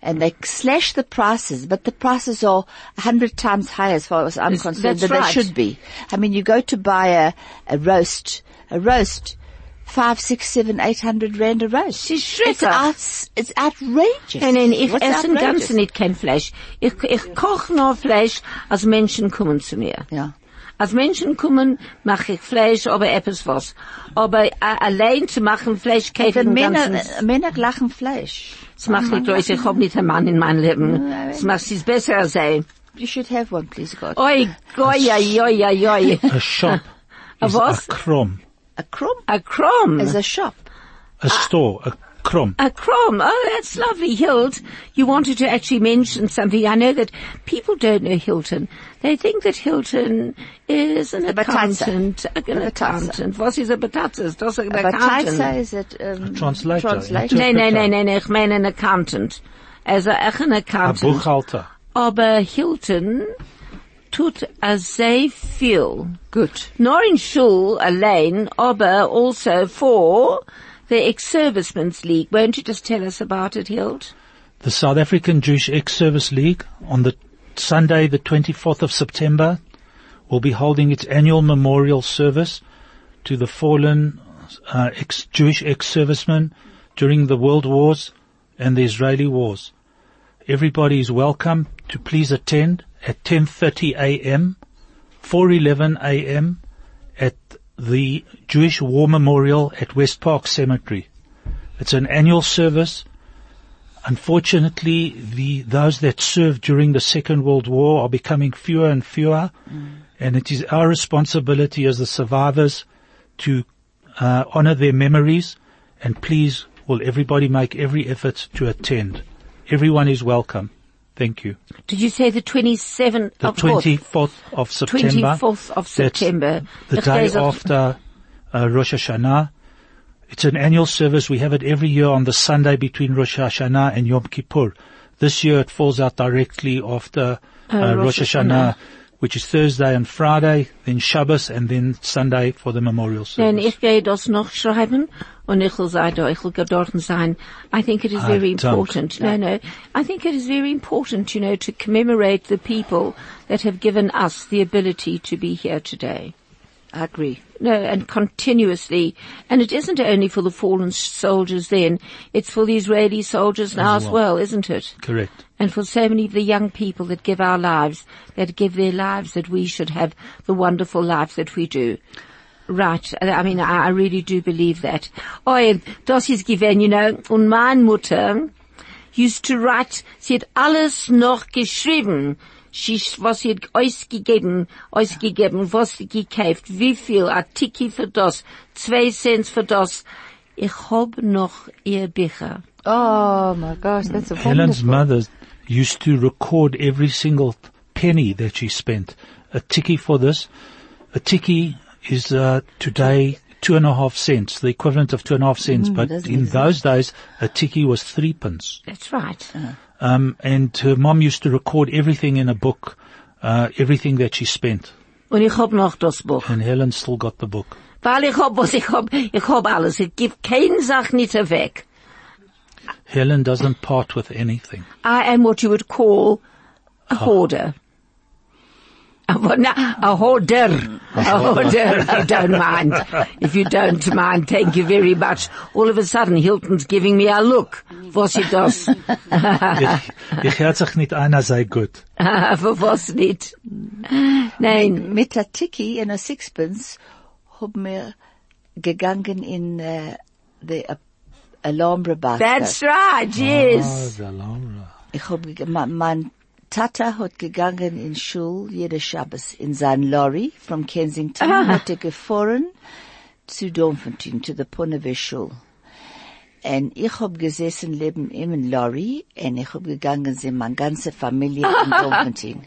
And 0.00 0.20
they 0.20 0.34
slash 0.44 0.92
the 0.92 1.02
prices, 1.02 1.64
but 1.64 1.84
the 1.84 1.92
prices 1.92 2.44
are 2.44 2.66
a 2.98 3.00
hundred 3.00 3.36
times 3.38 3.70
higher 3.70 3.94
as 3.94 4.06
far 4.06 4.26
as 4.26 4.36
I'm 4.36 4.58
concerned 4.58 4.98
than 4.98 5.10
right. 5.10 5.24
they 5.24 5.32
should 5.32 5.54
be. 5.54 5.78
I 6.12 6.18
mean, 6.18 6.34
you 6.34 6.42
go 6.42 6.60
to 6.60 6.76
buy 6.76 7.08
a, 7.08 7.32
a 7.66 7.78
roast, 7.78 8.42
a 8.70 8.78
roast, 8.78 9.36
five, 9.84 10.18
six, 10.20 10.50
seven, 10.50 10.80
eight 10.80 11.02
hundred 11.02 11.38
rand 11.38 11.62
a 11.62 11.66
roast. 11.66 12.04
Sie 12.06 12.14
ist 12.14 12.38
It's, 12.40 12.60
schrecklich. 12.60 12.70
outs, 12.70 13.30
it's 13.36 13.52
outrageous. 13.56 14.40
Nein, 14.40 14.54
nein, 14.54 14.72
ich 14.72 14.92
What's 14.92 15.04
esse 15.06 15.26
im 15.26 15.32
outrageous? 15.36 15.40
Ganzen 15.60 15.76
nicht 15.76 15.94
kein 15.94 16.14
Fleisch. 16.14 16.52
Ich, 16.80 16.94
ich 17.04 17.34
koch 17.34 17.68
nur 17.68 17.94
Fleisch, 17.96 18.40
als 18.68 18.84
Menschen 18.84 19.30
kommen 19.30 19.60
zu 19.60 19.76
mir. 19.76 20.06
Ja. 20.10 20.32
Als 20.76 20.92
Menschen 20.92 21.36
kommen, 21.36 21.78
mache 22.02 22.32
ich 22.32 22.40
Fleisch, 22.40 22.88
aber 22.88 23.08
etwas 23.08 23.46
was. 23.46 23.76
Aber 24.16 24.48
allein 24.60 25.28
zu 25.28 25.40
machen 25.40 25.76
Fleisch, 25.76 26.12
kaufe 26.12 26.28
ich 26.30 26.34
The 26.34 26.40
im 26.40 26.52
Männer, 26.52 26.88
Ganzen. 26.90 26.94
äh, 27.16 27.20
eh, 27.20 27.22
Männer 27.24 27.50
lachen 27.54 27.90
Fleisch. 27.90 28.54
Das 28.74 28.88
mache 28.88 29.18
ich 29.18 29.22
durch, 29.22 29.48
ich 29.48 29.64
hab 29.64 29.76
nicht 29.76 29.96
einen 29.96 30.08
Mann 30.08 30.26
in 30.26 30.36
meinem 30.38 30.60
Leben. 30.60 31.12
Das 31.28 31.42
macht 31.42 31.70
es 31.70 31.84
besser 31.84 32.16
als 32.18 32.34
ein. 32.34 32.64
You 32.96 33.06
should 33.06 33.30
have 33.30 33.54
one, 33.54 33.66
please 33.66 33.96
God. 33.96 34.16
Oi, 34.16 34.48
oi, 34.76 35.10
oi, 35.12 35.40
oi, 35.40 35.64
oi, 35.64 35.88
oi. 35.88 36.18
A 36.22 36.40
shop 36.40 36.80
A 37.40 37.46
is 37.46 37.54
a 37.54 37.58
was? 37.58 37.86
krom. 37.88 38.40
A 38.76 38.82
crumb 38.82 39.16
A 39.28 39.40
crumb. 39.40 40.00
is 40.00 40.14
a 40.14 40.22
shop. 40.22 40.54
A 41.22 41.28
store, 41.30 41.80
a 41.84 41.92
krom. 42.22 42.54
A 42.58 42.70
crumb. 42.70 43.20
Oh, 43.22 43.50
that's 43.54 43.76
lovely. 43.76 44.14
Hilt, 44.14 44.60
you 44.94 45.06
wanted 45.06 45.38
to 45.38 45.48
actually 45.48 45.78
mention 45.80 46.28
something. 46.28 46.66
I 46.66 46.74
know 46.74 46.92
that 46.92 47.10
people 47.46 47.76
don't 47.76 48.02
know 48.02 48.16
Hilton. 48.16 48.68
They 49.02 49.16
think 49.16 49.42
that 49.44 49.56
Hilton 49.56 50.34
is 50.68 51.14
an 51.14 51.22
batata. 51.24 51.40
accountant. 51.42 52.24
An 52.34 52.42
batata. 52.42 52.66
accountant. 52.66 53.38
What 53.38 53.58
is 53.58 53.70
a 53.70 53.76
batatas? 53.76 54.36
Das 54.36 54.58
ist 54.58 54.58
ein 54.60 54.70
But 54.70 54.86
accountant. 54.86 55.38
Taisa 55.38 55.56
is 55.58 55.72
it, 55.72 55.96
um, 56.00 56.34
translator. 56.34 56.88
translator. 56.88 57.36
Nein, 57.36 57.54
nein, 57.56 57.74
nein, 57.74 57.90
nein, 57.90 58.08
ich 58.08 58.28
meine 58.28 58.54
ein 58.56 58.66
accountant. 58.66 59.40
Also, 59.86 60.10
echt 60.10 60.40
ein 60.40 60.52
A 60.52 60.56
accountant. 60.56 61.00
Buchhalter. 61.00 61.66
Aber 61.94 62.38
Hilton 62.40 63.22
tut 64.14 64.44
as 64.62 64.86
sehr 64.86 65.28
viel. 65.28 66.08
Good. 66.30 66.68
Not 66.78 67.04
in 67.04 67.16
Schul 67.16 67.78
allein, 67.80 68.48
aber 68.56 69.02
also 69.02 69.66
for 69.66 70.40
the 70.88 71.04
ex-servicemen's 71.04 72.04
league. 72.04 72.28
Won't 72.30 72.56
you 72.56 72.62
just 72.62 72.86
tell 72.86 73.04
us 73.04 73.20
about 73.20 73.56
it, 73.56 73.68
Hild? 73.68 74.12
The 74.60 74.70
South 74.70 74.98
African 74.98 75.40
Jewish 75.40 75.68
Ex-Service 75.68 76.30
League 76.30 76.64
on 76.86 77.02
the 77.02 77.16
Sunday, 77.56 78.06
the 78.06 78.20
24th 78.20 78.82
of 78.82 78.92
September, 78.92 79.58
will 80.30 80.40
be 80.40 80.52
holding 80.52 80.92
its 80.92 81.04
annual 81.06 81.42
memorial 81.42 82.00
service 82.00 82.60
to 83.24 83.36
the 83.36 83.48
fallen 83.48 84.20
uh, 84.72 84.90
ex- 84.94 85.26
Jewish 85.26 85.62
ex-servicemen 85.64 86.54
during 86.94 87.26
the 87.26 87.36
World 87.36 87.66
Wars 87.66 88.12
and 88.60 88.76
the 88.76 88.84
Israeli 88.84 89.26
Wars. 89.26 89.72
Everybody 90.46 91.00
is 91.00 91.10
welcome 91.10 91.66
to 91.88 91.98
please 91.98 92.30
attend 92.30 92.84
at 93.06 93.22
10.30 93.24 93.92
a.m., 93.96 94.56
4.11 95.22 96.02
a.m. 96.02 96.60
at 97.18 97.36
the 97.78 98.24
Jewish 98.46 98.80
War 98.80 99.08
Memorial 99.08 99.72
at 99.80 99.96
West 99.96 100.20
Park 100.20 100.46
Cemetery. 100.46 101.08
It's 101.80 101.92
an 101.92 102.06
annual 102.06 102.42
service 102.42 103.04
Unfortunately, 104.06 105.14
the 105.16 105.62
those 105.62 106.00
that 106.00 106.20
served 106.20 106.60
during 106.60 106.92
the 106.92 107.00
Second 107.00 107.42
World 107.42 107.66
War 107.66 108.02
are 108.02 108.08
becoming 108.08 108.52
fewer 108.52 108.90
and 108.90 109.04
fewer, 109.04 109.50
and 110.20 110.36
it 110.36 110.52
is 110.52 110.62
our 110.64 110.86
responsibility 110.86 111.86
as 111.86 111.96
the 111.98 112.06
survivors 112.06 112.84
to 113.38 113.64
uh, 114.20 114.44
honor 114.52 114.74
their 114.74 114.92
memories. 114.92 115.56
And 116.02 116.20
please, 116.20 116.66
will 116.86 117.00
everybody 117.02 117.48
make 117.48 117.76
every 117.76 118.06
effort 118.06 118.48
to 118.54 118.68
attend? 118.68 119.22
Everyone 119.70 120.08
is 120.08 120.22
welcome. 120.22 120.68
Thank 121.16 121.44
you. 121.44 121.56
Did 121.86 122.00
you 122.00 122.10
say 122.10 122.30
the 122.30 122.42
27th 122.42 123.38
The 123.38 123.48
of 123.48 123.62
what? 123.62 123.84
24th 123.84 124.32
of 124.52 124.72
September. 124.72 125.36
24th 125.36 125.70
of 125.70 125.86
September. 125.86 126.62
The 126.88 126.98
Ich 126.98 127.04
day 127.04 127.32
after 127.38 127.96
uh, 128.52 128.68
Rosh 128.68 128.94
Hashanah. 128.94 129.50
It's 130.30 130.44
an 130.44 130.56
annual 130.56 130.86
service. 130.86 131.30
We 131.30 131.38
have 131.38 131.52
it 131.52 131.62
every 131.62 131.88
year 131.88 132.08
on 132.08 132.24
the 132.24 132.32
Sunday 132.32 132.76
between 132.76 133.14
Rosh 133.14 133.38
Hashanah 133.38 133.96
and 133.96 134.06
Yom 134.08 134.24
Kippur. 134.24 134.74
This 135.18 135.44
year 135.44 135.60
it 135.60 135.70
falls 135.70 136.00
out 136.00 136.16
directly 136.16 136.82
after 136.84 137.38
uh, 137.70 137.76
Uh, 137.76 137.94
Rosh 137.96 138.18
Rosh 138.18 138.34
Hashanah, 138.34 138.74
which 139.18 139.36
is 139.36 139.46
Thursday 139.46 139.94
and 139.94 140.06
Friday, 140.06 140.68
then 140.84 140.98
Shabbos, 140.98 141.50
and 141.50 141.68
then 141.68 141.94
Sunday 142.02 142.52
for 142.52 142.72
the 142.72 142.80
memorial 142.80 143.24
service. 143.24 143.64
ich 143.64 143.80
gehe 143.80 144.02
das 144.02 144.28
noch 144.28 144.50
schreiben 144.50 145.08
und 145.46 145.60
ich 145.60 145.78
will 145.78 145.88
sein, 145.88 146.14
da, 146.14 146.28
ich 146.28 146.42
will 146.44 146.52
dort 146.52 146.90
sein. 147.00 147.36
I 147.72 147.82
think 147.82 148.04
it 148.04 148.12
is 148.12 148.22
I 148.22 148.26
very 148.26 148.54
don't. 148.54 148.70
important. 148.72 149.20
No, 149.20 149.36
no. 149.36 149.58
I 149.94 150.02
think 150.02 150.24
it 150.24 150.34
is 150.34 150.46
very 150.46 150.70
important, 150.70 151.34
you 151.34 151.40
know, 151.40 151.56
to 151.56 151.72
commemorate 151.72 152.44
the 152.44 152.58
people 152.58 153.14
that 153.48 153.62
have 153.62 153.80
given 153.80 154.10
us 154.10 154.46
the 154.46 154.60
ability 154.60 155.18
to 155.20 155.36
be 155.36 155.54
here 155.54 155.80
today. 155.80 156.34
I 156.94 157.04
agree. 157.04 157.40
No, 157.58 157.72
and 157.72 158.06
continuously. 158.06 159.16
And 159.50 159.60
it 159.60 159.72
isn't 159.72 159.98
only 159.98 160.28
for 160.28 160.42
the 160.42 160.50
fallen 160.52 160.92
soldiers 160.92 161.68
then, 161.68 161.98
it's 162.32 162.50
for 162.50 162.64
the 162.64 162.76
Israeli 162.76 163.20
soldiers 163.22 163.74
now 163.74 163.96
as 163.96 164.06
well, 164.06 164.36
isn't 164.36 164.70
it? 164.70 164.94
Correct. 165.02 165.44
And 165.58 165.72
for 165.72 165.82
so 165.82 166.08
many 166.08 166.26
of 166.26 166.32
the 166.32 166.42
young 166.42 166.70
people 166.70 167.06
that 167.06 167.24
give 167.24 167.40
our 167.40 167.58
lives, 167.58 168.06
that 168.36 168.54
give 168.54 168.76
their 168.76 168.92
lives, 168.92 169.32
that 169.32 169.48
we 169.48 169.66
should 169.66 169.90
have 169.90 170.14
the 170.46 170.54
wonderful 170.54 171.02
life 171.02 171.34
that 171.34 171.56
we 171.56 171.66
do. 171.66 171.98
Right. 172.68 173.12
I 173.20 173.42
mean, 173.42 173.58
I, 173.58 173.86
I 173.86 173.88
really 173.88 174.22
do 174.22 174.40
believe 174.40 174.80
that. 174.82 175.10
Oh, 175.46 175.80
das 176.04 176.30
ist 176.30 176.46
given, 176.46 176.80
you 176.80 176.88
know, 176.88 177.18
und 177.28 177.48
meine 177.48 177.82
Mutter 177.82 178.50
used 179.14 179.44
to 179.46 179.58
write, 179.58 180.04
sie 180.20 180.34
hat 180.34 180.44
alles 180.54 181.08
noch 181.08 181.48
geschrieben. 181.48 182.36
Sie, 182.76 183.00
was 183.18 183.40
sie 183.40 183.50
hat 183.50 183.68
ausgegeben, 183.72 184.66
ausgegeben, 184.90 185.72
was 185.72 185.96
sie 185.96 186.08
gekauft, 186.08 186.64
wie 186.66 186.96
viel, 186.96 187.28
a 187.28 187.42
Tiki 187.42 187.88
für 187.88 188.08
das, 188.08 188.42
zwei 188.74 189.10
Cent 189.10 189.46
für 189.46 189.62
das. 189.62 190.04
Ich 190.56 190.90
hab 190.90 191.22
noch 191.22 191.68
ihr 191.84 192.08
Bücher. 192.08 192.62
Oh 192.84 193.54
my 193.56 193.76
gosh, 193.80 194.08
that's 194.08 194.32
a 194.32 194.36
Helen's 194.36 194.82
wonderful. 194.82 195.16
mother 195.16 195.26
used 195.68 196.00
to 196.00 196.18
record 196.18 196.74
every 196.80 197.08
single 197.08 197.54
penny 197.94 198.34
that 198.34 198.56
she 198.56 198.68
spent. 198.68 199.14
A 199.52 199.60
tiki 199.60 199.96
for 199.96 200.18
this. 200.18 200.48
A 201.14 201.20
tiki 201.20 201.76
is 202.10 202.32
uh, 202.32 202.60
today 202.80 203.38
two 203.60 203.76
and 203.76 203.86
a 203.86 203.94
half 203.94 204.16
cents, 204.16 204.58
the 204.58 204.68
equivalent 204.68 205.12
of 205.12 205.22
two 205.22 205.34
and 205.34 205.44
a 205.44 205.46
half 205.46 205.58
cents. 205.60 205.88
but 205.88 206.10
in 206.10 206.42
make 206.42 206.50
those 206.50 206.82
days, 206.82 207.12
a 207.40 207.46
tiki 207.48 207.84
was 207.84 208.02
three 208.02 208.32
pence. 208.32 208.82
That's 208.84 209.12
right. 209.12 209.52
Um, 210.04 210.36
and 210.40 210.76
her 210.76 210.96
mom 210.96 211.22
used 211.22 211.42
to 211.44 211.50
record 211.50 211.88
everything 211.90 212.36
in 212.36 212.50
a 212.50 212.54
book, 212.54 212.98
uh, 213.42 213.70
everything 213.78 214.16
that 214.18 214.34
she 214.34 214.44
spent. 214.44 214.92
Und 215.30 215.40
ich 215.40 215.56
hab 215.56 215.72
noch 215.72 215.96
das 215.96 216.20
Buch. 216.20 216.50
And 216.50 216.60
Helen 216.60 216.92
still 216.92 217.16
got 217.16 217.38
the 217.38 217.46
book. 217.46 217.78
Weil 218.02 218.24
ich 218.24 218.36
hab 218.36 218.54
was, 218.58 218.74
ich 218.74 218.90
hab, 218.90 219.08
ich 219.14 219.48
hab 219.48 219.66
alles. 219.66 219.98
Ich 220.00 220.14
gib 220.14 220.42
keine 220.42 220.82
Sache 220.82 221.16
nicht 221.16 221.32
weg. 221.48 221.86
Helen 223.04 223.44
doesn't 223.44 223.80
part 223.80 224.14
with 224.14 224.30
anything. 224.30 224.84
I 225.04 225.32
am 225.32 225.42
what 225.42 225.62
you 225.62 225.70
would 225.70 225.88
call 225.88 226.42
a 227.08 227.14
hoarder. 227.14 227.72
Aber 229.26 229.56
na, 229.56 229.70
a 230.02 230.18
hoarder. 230.18 231.00
A 231.14 231.38
hoarder. 231.38 232.04
I 232.08 232.24
don't 232.24 232.50
mind. 232.58 232.92
If 233.40 233.54
you 233.54 233.64
don't 233.64 234.14
mind, 234.14 234.48
thank 234.48 234.76
you 234.76 234.84
very 234.84 235.14
much. 235.14 235.48
All 235.74 235.88
of 235.88 235.96
a 235.98 236.02
sudden, 236.04 236.36
Hilton's 236.36 236.84
giving 236.86 237.16
me 237.16 237.28
a 237.28 237.40
look. 237.40 237.84
Was 238.12 238.36
it 238.36 238.50
does? 238.50 238.86
Ich, 238.88 240.12
ich 240.44 240.58
hört 240.58 240.76
sich 240.76 240.94
nicht 240.96 241.14
einer 241.14 241.42
sei 241.42 241.64
gut. 241.64 242.04
Für 242.18 242.80
was 242.80 243.14
nicht? 243.14 243.54
Nein. 244.58 245.14
Mit 245.14 245.34
der 245.34 245.50
Tiki 245.52 245.98
in 245.98 246.10
a 246.10 246.18
Sixpence 246.18 246.98
haben 247.60 247.84
wir 247.84 248.14
gegangen 248.76 249.42
in 249.42 249.80
uh, 249.80 250.14
the 250.60 250.84
uh, 250.88 250.96
Alhambra 251.62 252.14
Bus. 252.14 252.38
That's 252.38 252.82
right, 252.82 253.28
Oh, 253.32 253.42
yes. 253.42 254.16
der 254.18 254.32
Laura. 254.32 254.90
Ich 255.12 255.28
hab, 255.30 255.42
ge- 255.42 255.64
mein, 255.66 255.92
mein 255.94 256.30
Tata 256.70 257.18
hat 257.18 257.38
gegangen 257.38 257.96
in 257.98 258.14
Schul 258.14 258.70
jede 258.72 259.00
Shabbos 259.00 259.54
in 259.54 259.74
sein 259.74 260.02
Lorry 260.02 260.52
from 260.58 260.86
Kensington, 260.86 261.48
hat 261.68 261.88
er 261.90 261.96
gefahren 261.96 262.66
zu 263.46 263.70
Doornfontein, 263.70 264.42
to 264.42 264.52
the 264.56 264.64
Poneve 264.64 265.14
Schul. 265.14 265.50
Und 266.66 266.96
ich 266.96 267.20
hab 267.20 267.38
gesessen 267.38 267.90
neben 267.90 268.30
ihm 268.30 268.54
in 268.54 268.70
Lorry 268.70 269.26
und 269.38 269.58
ich 269.58 269.74
hab 269.74 269.84
gegangen 269.84 270.34
sind 270.34 270.56
meine 270.56 270.74
ganze 270.74 271.12
Familie 271.12 271.66
in 271.84 271.90
Doornfontein. 272.02 272.62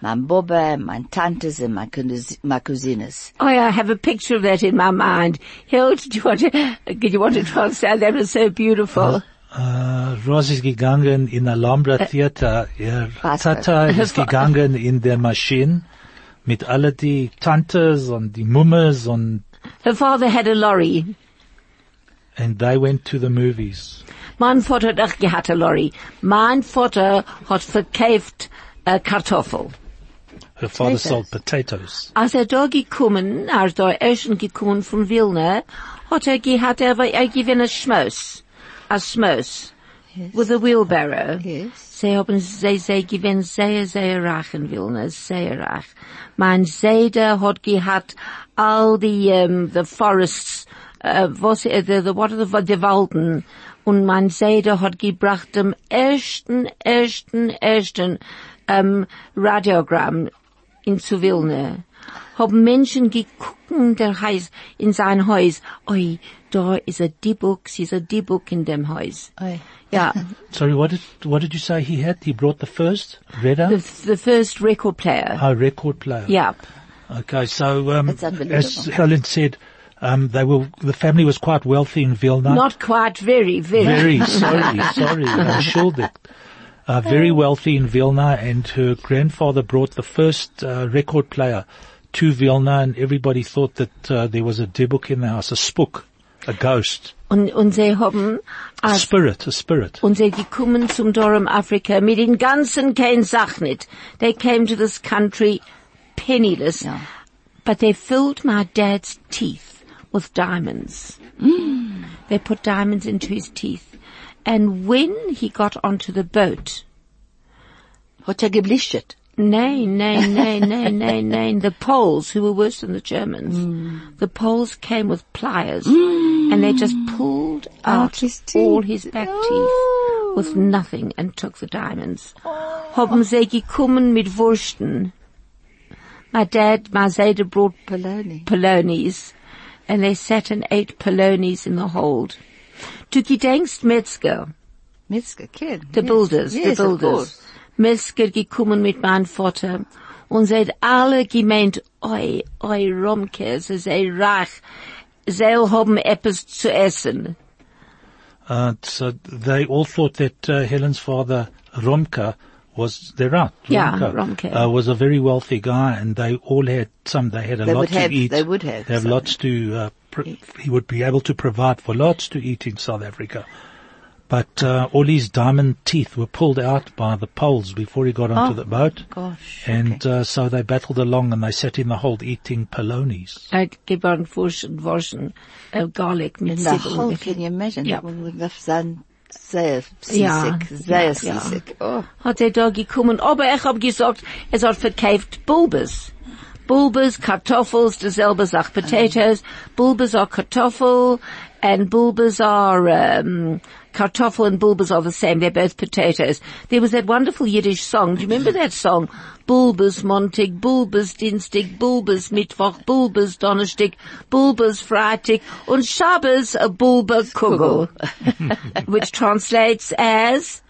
Mein 0.00 0.26
Baba, 0.28 0.76
meine 0.76 1.10
Tante 1.10 1.50
sind 1.50 1.74
meine 1.74 1.90
Cousin- 1.90 2.38
Cousines. 2.64 3.32
Oh, 3.40 3.46
I 3.46 3.70
have 3.72 3.90
a 3.90 3.96
picture 3.96 4.36
of 4.36 4.42
that 4.44 4.62
in 4.62 4.76
my 4.76 4.92
mind. 4.92 5.38
Hilt, 5.66 6.08
do 6.12 6.18
you 6.18 6.24
want 6.24 6.40
to, 6.40 6.50
do 6.94 7.08
you 7.08 7.18
want 7.18 7.34
to 7.34 7.42
translate? 7.42 7.98
That 8.00 8.14
was 8.14 8.30
so 8.30 8.48
beautiful. 8.48 9.22
Äh, 9.54 10.26
Ross 10.26 10.50
ist 10.50 10.62
gegangen 10.62 11.28
in 11.28 11.46
Alhambra 11.46 11.98
Theater. 11.98 12.68
Ihr 12.78 13.10
Tata 13.20 13.86
ist 13.86 14.14
gegangen 14.22 14.74
in 14.74 15.00
der 15.02 15.18
Maschine 15.18 15.82
mit 16.44 16.64
alle 16.68 16.92
die 16.92 17.30
Tantes 17.40 18.08
und 18.08 18.32
die 18.36 18.44
Mummes 18.44 19.06
und 19.06 19.44
Her 19.84 19.94
father 19.94 20.32
had 20.32 20.48
a 20.48 20.54
lorry. 20.54 21.04
and 22.36 22.58
they 22.58 22.76
went 22.78 23.04
to 23.04 23.18
the 23.18 23.28
movies. 23.28 24.04
Mein 24.38 24.62
Vater 24.62 24.88
hat 24.88 25.00
auch 25.00 25.18
gehabt 25.18 25.50
a 25.50 25.54
lorry. 25.54 25.92
Mein 26.22 26.62
Vater 26.62 27.24
hat 27.48 27.62
verkauft 27.62 28.48
äh, 28.86 28.98
Kartoffel. 28.98 29.68
Her 30.54 30.68
father 30.68 30.92
Potatoes. 30.96 31.02
sold 31.02 31.30
potatoes. 31.30 32.10
Als 32.14 32.34
er 32.34 32.46
da 32.46 32.66
gekommen, 32.68 33.50
als 33.50 33.74
da 33.74 33.90
erst 33.92 34.38
gekommen 34.38 34.82
von 34.82 35.08
Wilna, 35.10 35.62
hat 36.10 36.26
er 36.26 36.38
gehabt, 36.38 36.80
er 36.80 36.96
war, 36.96 37.06
er 37.06 37.28
gewinnt 37.28 37.70
Schmaus. 37.70 38.42
A 38.92 38.96
Schmaus. 38.96 39.72
With 40.34 40.50
a 40.50 40.58
wheelbarrow. 40.58 41.38
Yes. 41.42 41.78
Sie 41.78 42.14
haben, 42.14 42.38
sie, 42.40 42.76
sie 42.76 43.06
gewinnt 43.06 43.46
sehr, 43.46 43.86
sehr 43.86 44.22
reich 44.22 44.52
in 44.52 44.70
Wilna, 44.70 45.08
sehr 45.08 45.60
reich. 45.60 45.86
Mein 46.36 46.66
Seder 46.66 47.40
hat 47.40 47.62
gehabt 47.62 48.14
all 48.54 48.98
die, 48.98 49.32
um, 49.32 49.70
the 49.70 49.86
forests, 49.86 50.66
uh, 51.02 51.28
was, 51.30 51.64
uh, 51.64 51.80
the, 51.80 52.02
the, 52.02 52.12
what 52.12 52.32
are 52.32 52.44
the, 52.44 52.60
the 52.60 52.82
Walden. 52.82 53.44
Und 53.84 54.04
mein 54.04 54.28
Seder 54.28 54.82
hat 54.82 54.98
gebracht 54.98 55.56
dem 55.56 55.74
ersten, 55.88 56.68
ersten, 56.84 57.48
ersten, 57.48 58.18
um, 58.68 59.06
Radiogramm 59.34 60.28
in 60.84 60.98
zu 60.98 61.22
Wilna. 61.22 61.78
Haben 62.36 62.62
Menschen 62.62 63.08
geguckt, 63.08 63.56
der 63.70 64.20
heißt, 64.20 64.52
in 64.76 64.92
sein 64.92 65.26
Haus, 65.26 65.62
oi, 65.88 66.18
da 66.54 66.76
ist 66.86 67.00
a 67.00 67.08
Dibuk, 67.08 67.68
sie 67.68 67.82
ist 67.84 67.92
a 67.92 68.00
Dibuk 68.00 68.52
in 68.52 68.64
dem 68.64 68.88
Haus. 68.88 69.32
Oi. 69.40 69.60
Ja, 69.90 70.12
Sorry, 70.50 70.74
what 70.74 70.90
did 70.90 71.00
what 71.24 71.42
did 71.42 71.52
you 71.52 71.60
say 71.60 71.82
he 71.82 72.02
had? 72.02 72.18
He 72.22 72.32
brought 72.32 72.58
the 72.58 72.66
first 72.66 73.18
the, 73.30 73.48
Redder, 73.48 73.68
the 74.06 74.16
first 74.16 74.60
record 74.60 74.96
player. 74.96 75.38
a 75.40 75.54
record 75.54 75.98
player. 75.98 76.24
Yeah. 76.28 76.54
Okay, 77.10 77.46
so 77.46 77.90
um, 77.90 78.08
as 78.08 78.86
Helen 78.86 79.24
said, 79.24 79.58
um, 80.00 80.28
they 80.28 80.44
were 80.44 80.68
the 80.80 80.92
family 80.92 81.24
was 81.24 81.38
quite 81.38 81.64
wealthy 81.64 82.02
in 82.02 82.14
Vilna. 82.14 82.54
Not 82.54 82.80
quite 82.80 83.18
very, 83.18 83.60
very. 83.60 83.84
very 83.84 84.18
sorry, 84.26 84.80
sorry, 84.94 85.24
entschuldigt. 85.24 86.16
Uh, 86.88 87.00
very 87.00 87.30
wealthy 87.30 87.76
in 87.76 87.86
Vilna, 87.86 88.38
and 88.40 88.66
her 88.68 88.94
grandfather 88.96 89.62
brought 89.62 89.92
the 89.92 90.02
first 90.02 90.64
uh, 90.64 90.88
record 90.90 91.30
player 91.30 91.64
to 92.14 92.32
Vilna, 92.32 92.78
and 92.78 92.98
everybody 92.98 93.42
thought 93.42 93.76
that 93.76 94.10
uh, 94.10 94.26
there 94.26 94.44
was 94.44 94.58
a 94.58 94.66
dibuk 94.66 95.10
in 95.10 95.20
the 95.20 95.28
house, 95.28 95.52
a 95.52 95.56
spook, 95.56 96.06
a 96.46 96.52
ghost, 96.52 97.14
Und, 97.28 97.52
und 97.52 97.72
sie 97.72 97.96
haben, 97.96 98.40
a 98.82 98.94
spirit, 98.98 99.46
a 99.46 99.52
spirit. 99.52 100.02
und 100.02 100.16
sie 100.16 100.30
gekommen 100.30 100.88
zum 100.88 101.12
Dorm 101.12 101.46
Afrika 101.48 102.00
mit 102.00 102.18
den 102.18 102.36
ganzen 102.36 102.94
kein 102.94 103.22
Sach 103.22 103.60
nicht. 103.60 103.86
They 104.18 104.32
came 104.34 104.66
to 104.66 104.76
this 104.76 105.00
country 105.00 105.60
penniless. 106.16 106.82
Ja. 106.82 107.00
But 107.64 107.78
they 107.78 107.92
filled 107.94 108.44
my 108.44 108.64
dad's 108.74 109.18
teeth 109.30 109.84
with 110.12 110.34
diamonds. 110.34 111.18
They 112.28 112.38
put 112.38 112.62
diamonds 112.62 113.06
into 113.06 113.28
his 113.34 113.50
teeth. 113.50 113.96
And 114.44 114.86
when 114.86 115.14
he 115.30 115.48
got 115.48 115.76
onto 115.84 116.12
the 116.12 116.24
boat, 116.24 116.84
Hat 118.26 118.42
er 118.42 118.50
geblichtet. 118.50 119.16
Nein, 119.50 119.96
nein, 119.98 120.34
nein, 120.34 120.68
nein, 120.68 120.98
nein, 120.98 121.28
nein. 121.28 121.58
The 121.58 121.70
Poles, 121.70 122.30
who 122.30 122.42
were 122.42 122.52
worse 122.52 122.80
than 122.80 122.92
the 122.92 123.00
Germans, 123.00 123.56
hmm. 123.56 123.98
the 124.18 124.28
Poles 124.28 124.76
came 124.76 125.08
with 125.08 125.30
pliers 125.32 125.86
hmm. 125.86 126.52
and 126.52 126.62
they 126.62 126.72
just 126.72 126.96
pulled 127.16 127.68
out 127.84 128.16
his 128.16 128.42
all 128.54 128.82
his 128.82 129.04
back 129.06 129.28
teeth 129.28 130.36
with 130.36 130.56
nothing 130.56 131.12
and 131.16 131.36
took 131.36 131.58
the 131.58 131.66
diamonds. 131.66 132.34
Oh. 132.44 132.90
Haben 132.94 133.24
sie 133.24 133.46
gekommen 133.46 134.12
mit 134.12 134.26
Wursten. 134.26 135.12
My 136.32 136.44
dad, 136.44 136.92
my 136.92 137.08
Zeta 137.08 137.44
brought 137.44 137.74
Poloni. 137.86 138.44
polonies 138.46 139.34
and 139.88 140.02
they 140.02 140.14
sat 140.14 140.50
and 140.50 140.66
ate 140.70 140.98
polonies 140.98 141.66
in 141.66 141.76
the 141.76 141.88
hold. 141.88 142.36
Du 143.10 143.22
gedenkst 143.22 143.84
Metzger. 143.84 144.54
Metzger, 145.08 145.46
kid. 145.48 145.92
The 145.92 146.00
yes. 146.00 146.08
builders, 146.08 146.56
yes, 146.56 146.76
the 146.76 146.82
builders. 146.82 147.42
Course. 147.76 148.12
Metzger 148.14 148.30
gekommen 148.30 148.82
mit 148.82 149.02
meinem 149.02 149.26
Vater 149.26 149.80
und 150.28 150.46
seid 150.46 150.70
alle 150.80 151.26
gemeint, 151.26 151.82
oi, 152.02 152.42
oi, 152.62 152.92
Romke, 152.92 153.60
sie 153.60 153.78
sei 153.78 154.10
reich, 154.10 154.48
sie 155.26 155.44
haben 155.44 155.96
etwas 155.98 156.46
zu 156.46 156.72
essen. 156.72 157.36
Uh, 158.48 158.74
so 158.82 159.12
they 159.24 159.64
all 159.66 159.84
thought 159.84 160.14
that 160.14 160.48
uh, 160.48 160.62
Helen's 160.64 160.98
father, 160.98 161.48
Romka, 161.76 162.34
was, 162.76 163.12
they're 163.16 163.30
right, 163.30 163.50
Yeah, 163.68 163.92
Romka, 163.98 164.12
Romka. 164.52 164.64
Uh, 164.64 164.68
was 164.70 164.88
a 164.88 164.94
very 164.94 165.18
wealthy 165.20 165.60
guy 165.60 165.92
and 165.98 166.16
they 166.16 166.36
all 166.36 166.66
had 166.66 166.88
some, 167.04 167.30
they 167.30 167.42
had 167.46 167.60
a 167.60 167.64
They 167.66 167.74
lot 167.74 167.80
would 167.80 167.88
to 167.90 167.98
have- 168.00 168.12
eat. 168.12 168.30
they 168.30 168.42
would 168.42 168.62
have 168.62 168.86
They 168.86 168.94
have 168.94 169.02
some. 169.02 169.10
lots 169.12 169.36
to, 169.36 169.74
uh, 169.76 169.90
pr- 170.10 170.22
he 170.58 170.70
would 170.70 170.86
be 170.86 171.02
able 171.02 171.20
to 171.20 171.34
provide 171.34 171.80
for 171.80 171.94
lots 171.94 172.28
to 172.30 172.42
eat 172.42 172.66
in 172.66 172.76
South 172.78 173.02
Africa. 173.02 173.44
But, 174.32 174.62
uh, 174.62 174.88
all 174.94 175.04
his 175.04 175.28
diamond 175.28 175.76
teeth 175.84 176.16
were 176.16 176.26
pulled 176.26 176.58
out 176.58 176.96
by 176.96 177.16
the 177.16 177.26
poles 177.26 177.74
before 177.74 178.06
he 178.06 178.12
got 178.14 178.30
onto 178.30 178.52
Oh, 178.52 178.56
the 178.56 178.64
boat. 178.64 179.04
Gosh. 179.10 179.64
And, 179.66 180.06
uh, 180.06 180.24
so 180.24 180.48
they 180.48 180.62
battled 180.62 180.98
along 180.98 181.34
and 181.34 181.42
they 181.44 181.50
sat 181.52 181.78
in 181.78 181.88
the 181.88 181.98
hold 181.98 182.22
eating 182.22 182.64
polonies. 182.64 183.48
Hat 183.52 183.76
geborgen 183.86 184.26
Wurschen, 184.34 184.78
Wurschen, 184.80 185.34
Garlic 185.92 186.40
mit 186.40 186.56
In 186.58 186.64
the 186.64 186.70
Zwiebeln. 186.70 186.96
whole, 186.96 187.16
can 187.18 187.38
you 187.40 187.46
imagine? 187.46 187.84
Ja. 187.84 187.96
That 188.00 188.04
would 188.04 188.40
have 188.40 188.58
done 188.64 189.04
sehr 189.30 189.82
Ja, 190.08 190.58
seasick, 190.58 190.78
sehr 190.86 191.02
ja, 191.02 191.08
ja. 191.08 191.14
seasick. 191.40 191.76
Oh. 191.80 192.02
hat 192.24 192.40
er 192.40 192.50
da 192.52 192.70
gekommen, 192.70 193.20
aber 193.20 193.54
ich 193.54 193.64
hab 193.64 193.80
gesagt, 193.80 194.22
es 194.50 194.62
hat 194.62 194.76
verkauft 194.76 195.44
Bulbes. 195.44 196.10
Bulbes, 196.66 197.20
Kartoffels, 197.20 197.98
dieselbe 197.98 198.46
Sache, 198.46 198.70
Potatoes. 198.72 199.42
Bulbes 199.76 200.14
are 200.14 200.26
Kartoffel, 200.26 201.18
and 201.62 201.88
bulbes 201.88 202.40
are, 202.40 202.88
um, 202.88 203.60
Kartoffel 203.94 204.46
and 204.46 204.58
bulbes 204.58 204.90
are 204.90 205.00
the 205.00 205.12
same. 205.12 205.38
They're 205.38 205.50
both 205.50 205.76
potatoes. 205.76 206.40
There 206.68 206.80
was 206.80 206.90
that 206.90 207.06
wonderful 207.06 207.46
Yiddish 207.46 207.82
song. 207.82 208.16
Do 208.16 208.22
you 208.22 208.26
remember 208.26 208.52
that 208.52 208.72
song? 208.72 209.08
Bulbes 209.46 210.02
Montag, 210.02 210.60
Bulbes 210.60 211.14
Dienstag, 211.14 211.78
Bulbes 211.78 212.30
Mittwoch, 212.30 212.84
Bulbes 212.84 213.36
Donnerstag, 213.36 213.96
Bulbes 214.30 214.82
Freitag, 214.82 215.40
und 215.68 215.84
Shabbos 215.84 216.54
a 216.54 216.68
Bulbe 216.68 217.22
Kugel, 217.32 217.88
which 218.86 219.12
translates 219.12 219.92
as 219.98 220.62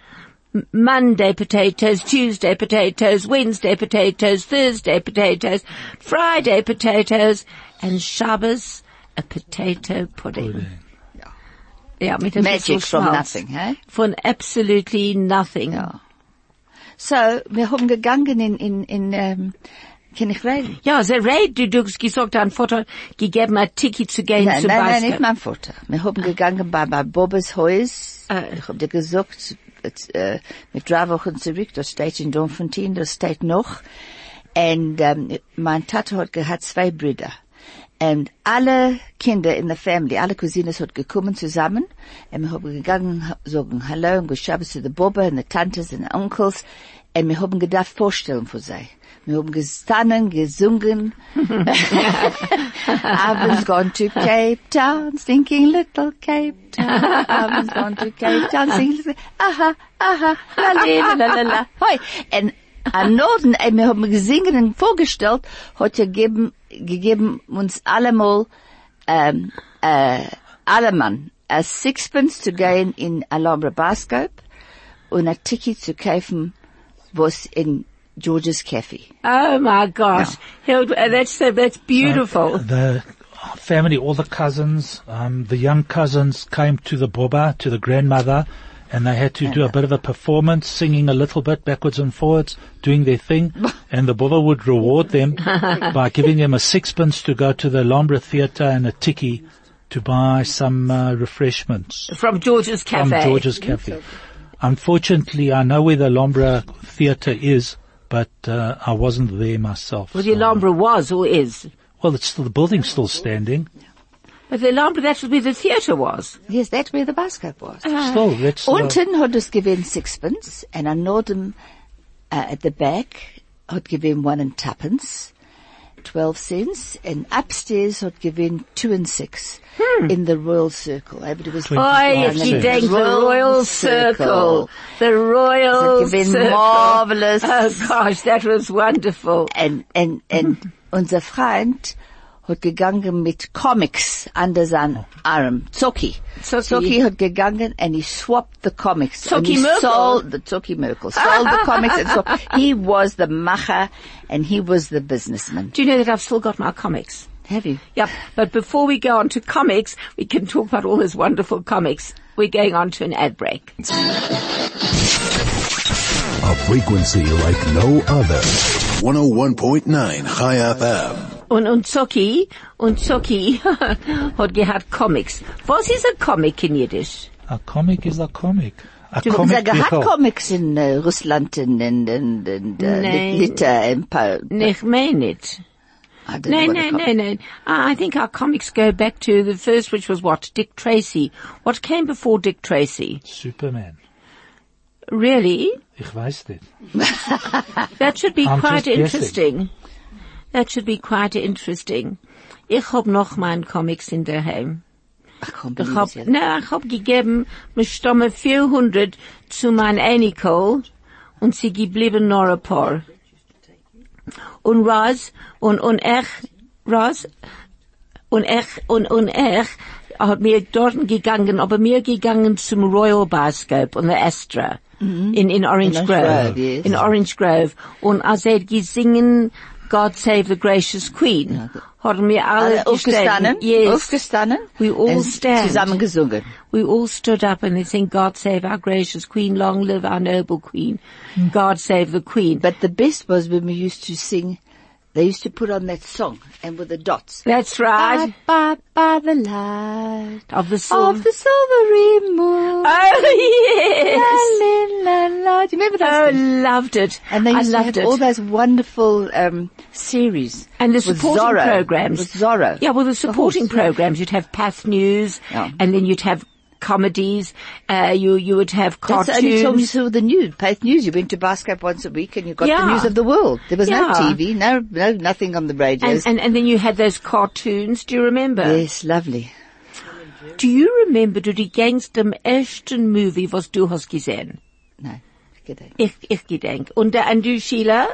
Monday 0.72 1.32
potatoes, 1.32 2.02
Tuesday 2.02 2.54
potatoes, 2.54 3.26
Wednesday 3.26 3.76
potatoes, 3.76 4.44
Thursday 4.44 5.00
potatoes, 5.00 5.64
Friday 5.98 6.60
potatoes, 6.62 7.46
and 7.80 8.02
Shabbos 8.02 8.82
a 9.16 9.22
potato 9.22 10.06
pudding. 10.06 10.66
Ja, 12.06 12.14
ein 12.16 12.20
bisschen 12.20 12.44
Magic 12.44 12.82
from 12.82 13.04
Schmalz. 13.04 13.34
nothing, 13.34 13.46
hey? 13.48 13.76
Von 13.88 14.14
absolutely 14.24 15.14
nothing. 15.14 15.72
Ja. 15.72 16.00
So, 16.96 17.16
wir 17.48 17.70
haben 17.70 17.88
gegangen 17.88 18.38
in, 18.40 18.56
in, 18.56 18.84
in, 18.84 19.12
ähm, 19.12 19.54
kann 20.16 20.30
ich 20.30 20.44
reden? 20.44 20.78
Ja, 20.82 21.02
sie 21.02 21.14
redet, 21.14 21.58
du, 21.58 21.68
du 21.68 21.84
hast 21.84 21.98
gesagt, 21.98 22.34
dein 22.34 22.50
Vater 22.50 22.84
gegeben 23.16 23.56
ein 23.56 23.70
Ticket 23.74 24.10
zu 24.10 24.22
gehen 24.22 24.44
Nein, 24.44 24.60
zu 24.60 24.66
nein, 24.66 24.78
nein, 24.78 24.86
Basket. 24.86 25.08
nicht 25.10 25.20
mein 25.20 25.36
Vater. 25.36 25.74
Wir 25.88 26.04
haben 26.04 26.22
gegangen 26.22 26.70
bei, 26.70 26.86
bei 26.86 27.02
Bobes 27.02 27.56
Haus. 27.56 28.26
Äh. 28.28 28.58
Ich 28.58 28.68
hab 28.68 28.78
dir 28.78 28.88
gesagt, 28.88 29.56
jetzt, 29.82 30.14
äh, 30.14 30.40
mit 30.72 30.88
drei 30.90 31.08
Wochen 31.08 31.36
zurück, 31.36 31.68
das 31.74 31.90
steht 31.90 32.20
in 32.20 32.30
Domfontein, 32.30 32.94
das 32.94 33.14
steht 33.14 33.42
noch. 33.42 33.80
Und 34.54 35.00
ähm, 35.00 35.38
mein 35.56 35.86
Tate 35.86 36.16
hat 36.16 36.32
gehabt 36.32 36.62
zwei 36.62 36.90
Brüder. 36.90 37.32
Und 38.02 38.32
alle 38.42 38.98
Kinder 39.20 39.54
in 39.54 39.68
der 39.68 39.76
Family, 39.76 40.18
alle 40.18 40.34
Cousines 40.34 40.80
hat 40.80 40.92
gekommen 40.92 41.36
zusammen. 41.36 41.84
Und 42.32 42.42
wir 42.42 42.50
haben 42.50 42.64
gegangen, 42.64 43.32
sagen 43.44 43.88
Hallo 43.88 44.18
und 44.18 44.26
Geschabbes 44.26 44.70
zu 44.70 44.82
den 44.82 44.92
Boba 44.92 45.28
und 45.28 45.36
den 45.36 45.48
Tantes 45.48 45.92
und 45.92 46.00
den 46.00 46.12
Onkels. 46.12 46.64
Und 47.16 47.28
wir 47.28 47.38
haben 47.38 47.60
gedacht 47.60 47.86
vorstellen 47.86 48.48
für 48.48 48.58
sie. 48.58 48.88
Wir 49.24 49.36
haben 49.36 49.52
gestanden, 49.52 50.30
gesungen. 50.30 51.14
I 51.36 51.64
was 53.46 53.64
gone 53.64 53.92
to 53.92 54.08
Cape 54.08 54.58
Town, 54.70 55.16
stinking 55.16 55.68
little 55.68 56.10
Cape 56.20 56.56
Town. 56.72 57.04
I 57.28 57.60
was 57.60 57.68
gone 57.68 57.94
to 57.94 58.10
Cape 58.10 58.48
Town, 58.50 58.68
singing 58.72 58.96
little, 58.96 59.14
aha, 59.38 59.76
aha, 60.00 60.36
la 60.56 60.72
la 60.72 61.14
la 61.14 61.34
la 61.34 61.42
la. 61.42 61.66
Hoi. 61.80 62.00
Am 62.92 63.14
Norden, 63.14 63.54
ey, 63.54 63.72
wir 63.72 63.88
haben 63.88 64.10
gesungen 64.10 64.56
und 64.56 64.76
vorgestellt, 64.76 65.42
hat 65.78 65.98
er 65.98 66.06
gegeben, 66.06 66.52
gegeben 66.70 67.40
uns 67.48 67.82
allemal, 67.84 68.46
ähm, 69.06 69.52
äh, 69.80 70.24
allemann, 70.64 71.30
a 71.48 71.62
sixpence 71.62 72.40
zu 72.40 72.52
gehen 72.52 72.94
in 72.96 73.24
Alhambra 73.28 73.70
Barscope 73.70 74.42
und 75.10 75.28
a 75.28 75.34
Ticket 75.34 75.80
zu 75.80 75.94
kaufen, 75.94 76.54
was 77.12 77.46
in 77.46 77.84
George's 78.18 78.62
Cafe. 78.64 79.00
Oh 79.24 79.58
my 79.58 79.86
gosh. 79.86 80.36
Hild, 80.64 80.92
uh, 80.92 81.08
that's, 81.08 81.40
uh, 81.40 81.50
that's 81.50 81.78
beautiful. 81.78 82.58
The 82.58 83.02
family, 83.56 83.96
all 83.96 84.14
the 84.14 84.24
cousins, 84.24 85.02
um, 85.06 85.44
the 85.46 85.56
young 85.56 85.84
cousins 85.84 86.46
came 86.50 86.78
to 86.78 86.96
the 86.96 87.08
boba, 87.08 87.56
to 87.58 87.70
the 87.70 87.78
grandmother, 87.78 88.46
and 88.92 89.06
they 89.06 89.16
had 89.16 89.34
to 89.34 89.50
do 89.50 89.64
a 89.64 89.68
bit 89.72 89.84
of 89.84 89.92
a 89.92 89.98
performance, 89.98 90.68
singing 90.68 91.08
a 91.08 91.14
little 91.14 91.40
bit 91.42 91.64
backwards 91.64 91.98
and 91.98 92.12
forwards, 92.14 92.56
doing 92.82 93.04
their 93.04 93.16
thing, 93.16 93.52
and 93.90 94.06
the 94.06 94.14
boba 94.14 94.42
would 94.44 94.66
reward 94.66 95.08
them 95.08 95.34
by 95.94 96.10
giving 96.12 96.36
them 96.36 96.52
a 96.54 96.58
sixpence 96.60 97.22
to 97.22 97.34
go 97.34 97.52
to 97.54 97.70
the 97.70 97.78
Alhambra 97.80 98.20
Theatre 98.20 98.64
and 98.64 98.86
a 98.86 98.92
tiki 98.92 99.44
to 99.90 100.00
buy 100.00 100.42
some 100.42 100.90
uh, 100.90 101.12
refreshments 101.14 102.08
From 102.16 102.40
George's 102.40 102.82
Cafe. 102.82 103.08
from 103.10 103.22
George's 103.22 103.58
Cafe. 103.58 104.00
Unfortunately, 104.60 105.52
I 105.52 105.62
know 105.64 105.82
where 105.82 105.96
the 105.96 106.06
Alhambra 106.06 106.64
Theatre 106.84 107.32
is, 107.38 107.76
but 108.08 108.30
uh, 108.46 108.76
I 108.86 108.92
wasn't 108.92 109.38
there 109.38 109.58
myself. 109.58 110.14
Well, 110.14 110.22
the 110.22 110.30
so- 110.34 110.36
Alhambra 110.40 110.70
was 110.72 111.10
or 111.10 111.26
is. 111.26 111.68
well, 112.02 112.14
it's 112.14 112.26
still, 112.26 112.44
the 112.44 112.50
building's 112.50 112.88
still 112.88 113.08
standing. 113.08 113.68
But 114.52 114.60
the 114.60 114.68
Alhambra, 114.68 115.00
that's 115.00 115.22
where 115.22 115.40
the 115.40 115.54
theatre 115.54 115.96
was. 115.96 116.38
Yes, 116.46 116.68
that's 116.68 116.92
where 116.92 117.06
the 117.06 117.14
Barscope 117.14 117.58
was. 117.62 117.80
Still, 117.80 118.34
that's 118.36 118.68
uh, 118.68 118.72
Unten 118.72 119.14
hat 119.14 119.34
es 119.34 119.48
gewinnt 119.48 119.86
sixpence, 119.86 120.62
and 120.74 120.86
an 120.86 121.02
Norden, 121.02 121.54
uh, 122.30 122.44
at 122.50 122.60
the 122.60 122.70
back, 122.70 123.40
hat 123.70 123.84
gewinnt 123.84 124.24
one 124.24 124.40
and 124.40 124.54
tuppence, 124.54 125.32
twelve 126.04 126.36
cents, 126.36 126.98
and 127.02 127.24
upstairs 127.32 128.00
hat 128.00 128.20
gewinnt 128.20 128.66
two 128.76 128.92
and 128.92 129.08
six, 129.08 129.58
in 130.10 130.26
the 130.26 130.36
Royal 130.36 130.68
Circle. 130.68 131.24
Eh, 131.24 131.32
but 131.32 131.46
it 131.46 131.54
was 131.54 131.64
Twenty- 131.64 131.80
Oh, 131.80 131.84
Five 131.84 132.36
if 132.36 132.44
you 132.44 132.60
cents. 132.60 132.62
think 132.62 132.90
the 132.90 132.96
Royal 132.98 133.64
Circle. 133.64 134.68
The 134.98 135.16
Royal 135.16 136.00
Hat 136.00 136.10
gewinnt 136.10 136.26
Circle. 136.26 136.50
marvelous. 136.50 137.42
Oh 137.42 137.74
gosh, 137.88 138.20
that 138.20 138.44
was 138.44 138.70
wonderful. 138.70 139.48
And, 139.54 139.86
and, 139.94 140.20
and 140.28 140.72
unser 140.92 141.20
Freund 141.20 141.94
hat 142.48 142.60
gegangen 142.60 143.22
mit 143.22 143.52
Comics 143.52 144.28
under 144.34 144.66
seinen 144.66 144.96
oh. 144.96 145.04
Arm. 145.22 145.66
Zoki. 145.72 146.16
Zoki. 146.42 147.02
hat 147.02 147.16
gegangen 147.16 147.74
and 147.78 147.94
he 147.94 148.02
swapped 148.02 148.62
the 148.62 148.70
comics. 148.70 149.30
and 149.30 149.46
Zoki 149.46 149.62
Merkel. 149.62 149.80
sold 149.80 150.30
the 150.30 150.38
Zoki 150.40 150.76
Merkel. 150.76 151.10
Sold 151.10 151.46
the 151.46 151.60
comics 151.64 151.98
and 151.98 152.08
so 152.08 152.24
he 152.58 152.74
was 152.74 153.14
the 153.14 153.26
macher 153.28 153.88
and 154.28 154.44
he 154.44 154.60
was 154.60 154.88
the 154.88 155.00
businessman. 155.00 155.68
Do 155.68 155.82
you 155.82 155.88
know 155.88 155.98
that 155.98 156.08
I've 156.08 156.20
still 156.20 156.40
got 156.40 156.58
my 156.58 156.72
comics? 156.72 157.28
Have 157.46 157.66
you? 157.66 157.78
Yep. 157.94 158.08
But 158.34 158.52
before 158.52 158.86
we 158.86 158.98
go 158.98 159.18
on 159.18 159.28
to 159.30 159.40
comics, 159.40 159.96
we 160.16 160.24
can 160.24 160.46
talk 160.46 160.68
about 160.68 160.84
all 160.84 160.96
those 160.96 161.14
wonderful 161.14 161.62
comics. 161.62 162.14
We're 162.34 162.48
going 162.48 162.74
on 162.74 162.90
to 162.92 163.04
an 163.04 163.12
ad 163.12 163.36
break. 163.36 163.74
A 166.44 166.54
frequency 166.66 167.24
like 167.24 167.66
no 167.74 168.02
other. 168.06 168.91
101.9 169.02 170.26
Chai 170.38 170.74
FM. 170.74 171.16
Und, 171.48 171.66
und 171.66 171.86
Zoki, 171.86 172.48
und 172.78 173.00
Zoki 173.00 173.60
hat 174.38 174.54
gehad 174.54 174.90
Comics. 174.90 175.42
Was 175.66 175.90
ist 175.90 176.06
ein 176.06 176.18
Comic 176.20 176.62
in 176.62 176.76
Yiddish? 176.76 177.28
A 177.48 177.58
comic 177.66 178.06
is 178.06 178.20
a 178.20 178.28
comic. 178.28 178.74
A 179.10 179.20
Du 179.20 179.30
comic 179.32 179.56
hast 179.56 179.64
gehabt 179.64 179.90
Bichel. 179.90 180.02
Comics 180.04 180.50
in 180.52 180.78
uh, 180.78 181.02
Russland 181.04 181.58
and, 181.58 181.82
and, 181.82 182.08
and, 182.08 182.48
and 182.48 182.82
uh, 182.82 183.00
Nee. 183.00 183.38
Liter 183.38 183.66
and 183.66 184.08
pa- 184.08 184.38
Nee, 184.48 184.70
ich 184.70 184.82
meine 184.84 185.18
nicht. 185.18 185.60
No, 186.46 186.66
no, 186.66 186.90
no, 186.90 187.12
no. 187.12 187.36
I 187.66 187.90
I 187.92 187.94
think 187.96 188.14
our 188.14 188.28
comics 188.28 188.70
go 188.72 188.92
back 188.92 189.18
to 189.20 189.42
the 189.42 189.56
first, 189.56 189.90
which 189.90 190.08
was 190.08 190.22
what? 190.22 190.52
Dick 190.54 190.76
Tracy. 190.76 191.32
What 191.64 191.82
came 191.82 192.06
before 192.06 192.38
Dick 192.38 192.62
Tracy? 192.62 193.20
Superman. 193.24 193.96
Really? 195.12 195.68
Ich 195.98 196.14
weiß 196.14 196.48
nicht. 196.48 196.62
That 197.98 198.18
should 198.18 198.34
be 198.34 198.46
I'm 198.46 198.60
quite 198.60 198.84
just 198.84 198.96
guessing. 198.96 199.20
interesting. 199.20 199.68
That 200.52 200.70
should 200.70 200.86
be 200.86 200.96
quite 200.96 201.36
interesting. 201.36 202.16
Ich 202.68 202.92
hab 202.92 203.06
noch 203.06 203.36
mein 203.36 203.64
Comics 203.64 204.08
in 204.08 204.24
der 204.24 204.42
Heim. 204.42 204.82
Ach 205.42 205.52
komm, 205.52 205.72
Ich 205.72 205.76
believe 205.76 205.94
hab, 205.96 206.08
na, 206.26 206.58
ich 206.60 206.70
hab 206.70 206.88
gegeben, 206.88 207.46
mir 207.74 207.84
stamme 207.84 208.30
400 208.30 209.18
zu 209.50 209.70
mein 209.70 209.98
Enikel 209.98 210.82
und 211.40 211.54
sie 211.54 211.72
geblieben 211.74 212.28
nur 212.28 212.48
ein 212.48 212.60
paar. 212.60 213.02
Und 214.62 214.86
Raz, 214.88 215.32
und, 215.60 215.78
und 215.78 216.00
ich, 216.02 216.26
Raz, 216.86 217.28
und 218.30 218.44
ich, 218.44 218.66
und, 218.86 219.10
und 219.10 219.28
ich, 219.28 219.68
hat 220.28 220.40
mir 220.40 220.60
dort 220.60 221.08
gegangen, 221.08 221.60
aber 221.60 221.78
mir 221.78 222.02
gegangen 222.02 222.56
zum 222.56 222.84
Royal 222.84 223.26
Barscope 223.26 223.98
und 223.98 224.08
der 224.08 224.24
Astra. 224.24 224.78
In, 225.00 225.50
in 225.50 225.66
Orange 225.66 225.98
In 225.98 226.06
Grove. 226.06 226.52
Grove, 226.54 226.60
yes. 226.60 226.86
In 226.86 226.94
Orange 226.94 227.36
Grove. 227.36 227.72
Und 228.00 228.22
als 228.22 228.46
er 228.46 228.60
gesingen, 228.60 229.50
God 229.90 230.16
Save 230.16 230.44
the 230.44 230.56
Gracious 230.56 231.12
Queen, 231.12 231.68
haben 231.98 232.28
wir 232.28 232.46
alle 232.46 232.66
Alle 232.66 232.86
aufgestanden? 232.86 233.56
Yes. 233.60 233.94
Aufgestanden? 233.94 234.58
We 234.78 234.92
all 234.92 235.22
stand. 235.24 235.68
Zusammen 235.68 235.98
gesungen. 235.98 236.42
We 236.70 236.84
all 236.84 237.08
stood 237.08 237.42
up 237.42 237.64
and 237.64 237.74
they 237.74 237.84
sing, 237.84 238.08
God 238.08 238.36
save 238.36 238.64
our 238.64 238.78
gracious 238.78 239.28
queen, 239.28 239.56
long 239.56 239.82
live 239.82 240.04
our 240.04 240.20
noble 240.20 240.60
queen. 240.60 241.00
God 241.52 241.78
save 241.80 242.12
the 242.12 242.20
queen. 242.22 242.60
But 242.60 242.80
the 242.80 242.88
best 242.88 243.28
was 243.28 243.48
when 243.48 243.66
we 243.66 243.72
used 243.72 244.04
to 244.06 244.14
sing, 244.16 244.58
they 245.14 245.24
used 245.24 245.42
to 245.42 245.50
put 245.50 245.68
on 245.70 245.86
that 245.86 246.02
song, 246.02 246.40
and 246.62 246.78
with 246.78 246.88
the 246.88 246.96
dots. 246.98 247.42
That's 247.42 247.78
right. 247.78 248.32
By, 248.46 248.76
by, 248.94 249.18
by 249.20 249.20
the 249.20 249.34
light 249.34 250.40
Of 250.50 250.70
the 250.70 250.78
song. 250.78 251.16
of 251.16 251.24
the 251.24 251.32
silvery 251.32 252.30
moon. 252.30 252.84
Oh, 252.86 254.06
yes. 254.16 255.04
La, 255.04 255.26
la, 255.26 255.26
la. 255.60 255.66
Do 255.66 255.76
you 255.76 255.82
remember 255.82 255.98
those 255.98 256.08
Oh, 256.12 256.30
things? 256.30 256.62
loved 256.64 256.96
it. 256.96 257.20
And 257.30 257.46
they 257.46 257.52
I 257.52 257.58
used 257.58 257.70
to 257.70 257.76
loved 257.76 257.86
have 257.86 257.96
it. 257.98 258.04
all 258.04 258.16
those 258.16 258.40
wonderful 258.40 259.30
um, 259.34 259.70
series. 259.92 260.68
and 260.78 260.94
the 260.94 261.00
supporting 261.00 261.44
Zorro. 261.44 261.64
programs. 261.64 262.18
With 262.18 262.32
Zorro. 262.32 262.78
Yeah, 262.80 262.90
well, 262.90 263.04
the 263.04 263.14
supporting 263.14 263.66
yeah. 263.66 263.72
programs. 263.72 264.18
You'd 264.20 264.30
have 264.30 264.50
Pathé 264.52 264.86
News, 264.86 265.40
and 265.52 265.94
then 265.94 266.06
you'd 266.06 266.20
have 266.22 266.44
comedies. 266.82 267.54
Uh, 267.88 268.12
you 268.24 268.34
you 268.34 268.56
would 268.56 268.72
have 268.72 268.98
That's 269.00 269.26
cartoons. 269.26 269.38
the 269.38 269.48
only 269.48 269.62
time 269.62 269.78
you 269.78 269.86
saw 269.86 270.08
the 270.10 270.20
news, 270.20 270.54
Pathé 270.56 270.82
News. 270.84 271.06
You 271.06 271.12
went 271.12 271.30
to 271.30 271.38
Barscope 271.38 271.82
once 271.82 272.04
a 272.04 272.10
week 272.10 272.36
and 272.36 272.46
you 272.48 272.54
got 272.54 272.66
the 272.68 272.86
news 272.92 273.04
of 273.06 273.14
the 273.14 273.24
world. 273.24 273.60
There 273.70 273.78
was 273.78 273.88
no 273.88 274.10
TV, 274.20 274.54
no, 274.54 274.84
no, 274.90 275.12
nothing 275.12 275.56
on 275.56 275.66
the 275.68 275.74
radio. 275.74 276.10
and, 276.10 276.22
and 276.26 276.40
and 276.40 276.54
then 276.56 276.66
you 276.66 276.78
had 276.78 276.96
those 276.96 277.18
cartoons. 277.18 278.04
Do 278.04 278.16
you 278.16 278.22
remember? 278.24 278.64
yes, 278.76 279.04
lovely. 279.04 279.50
Do 280.58 280.66
you 280.68 280.88
remember 281.06 281.40
du 281.40 281.52
die 281.52 281.70
Gangster 281.72 282.24
ersten 282.44 283.10
Movie, 283.12 283.46
was 283.52 283.68
du 283.70 283.88
hast 283.88 284.10
gesehen? 284.10 284.58
No, 285.00 285.20
forget 285.54 285.80
it. 285.80 285.92
Ich, 285.98 286.12
ich 286.28 286.46
gedenk. 286.46 286.90
Und, 286.96 287.12
der- 287.14 287.30
und 287.30 287.44
du, 287.44 287.58
Sheila? 287.60 288.08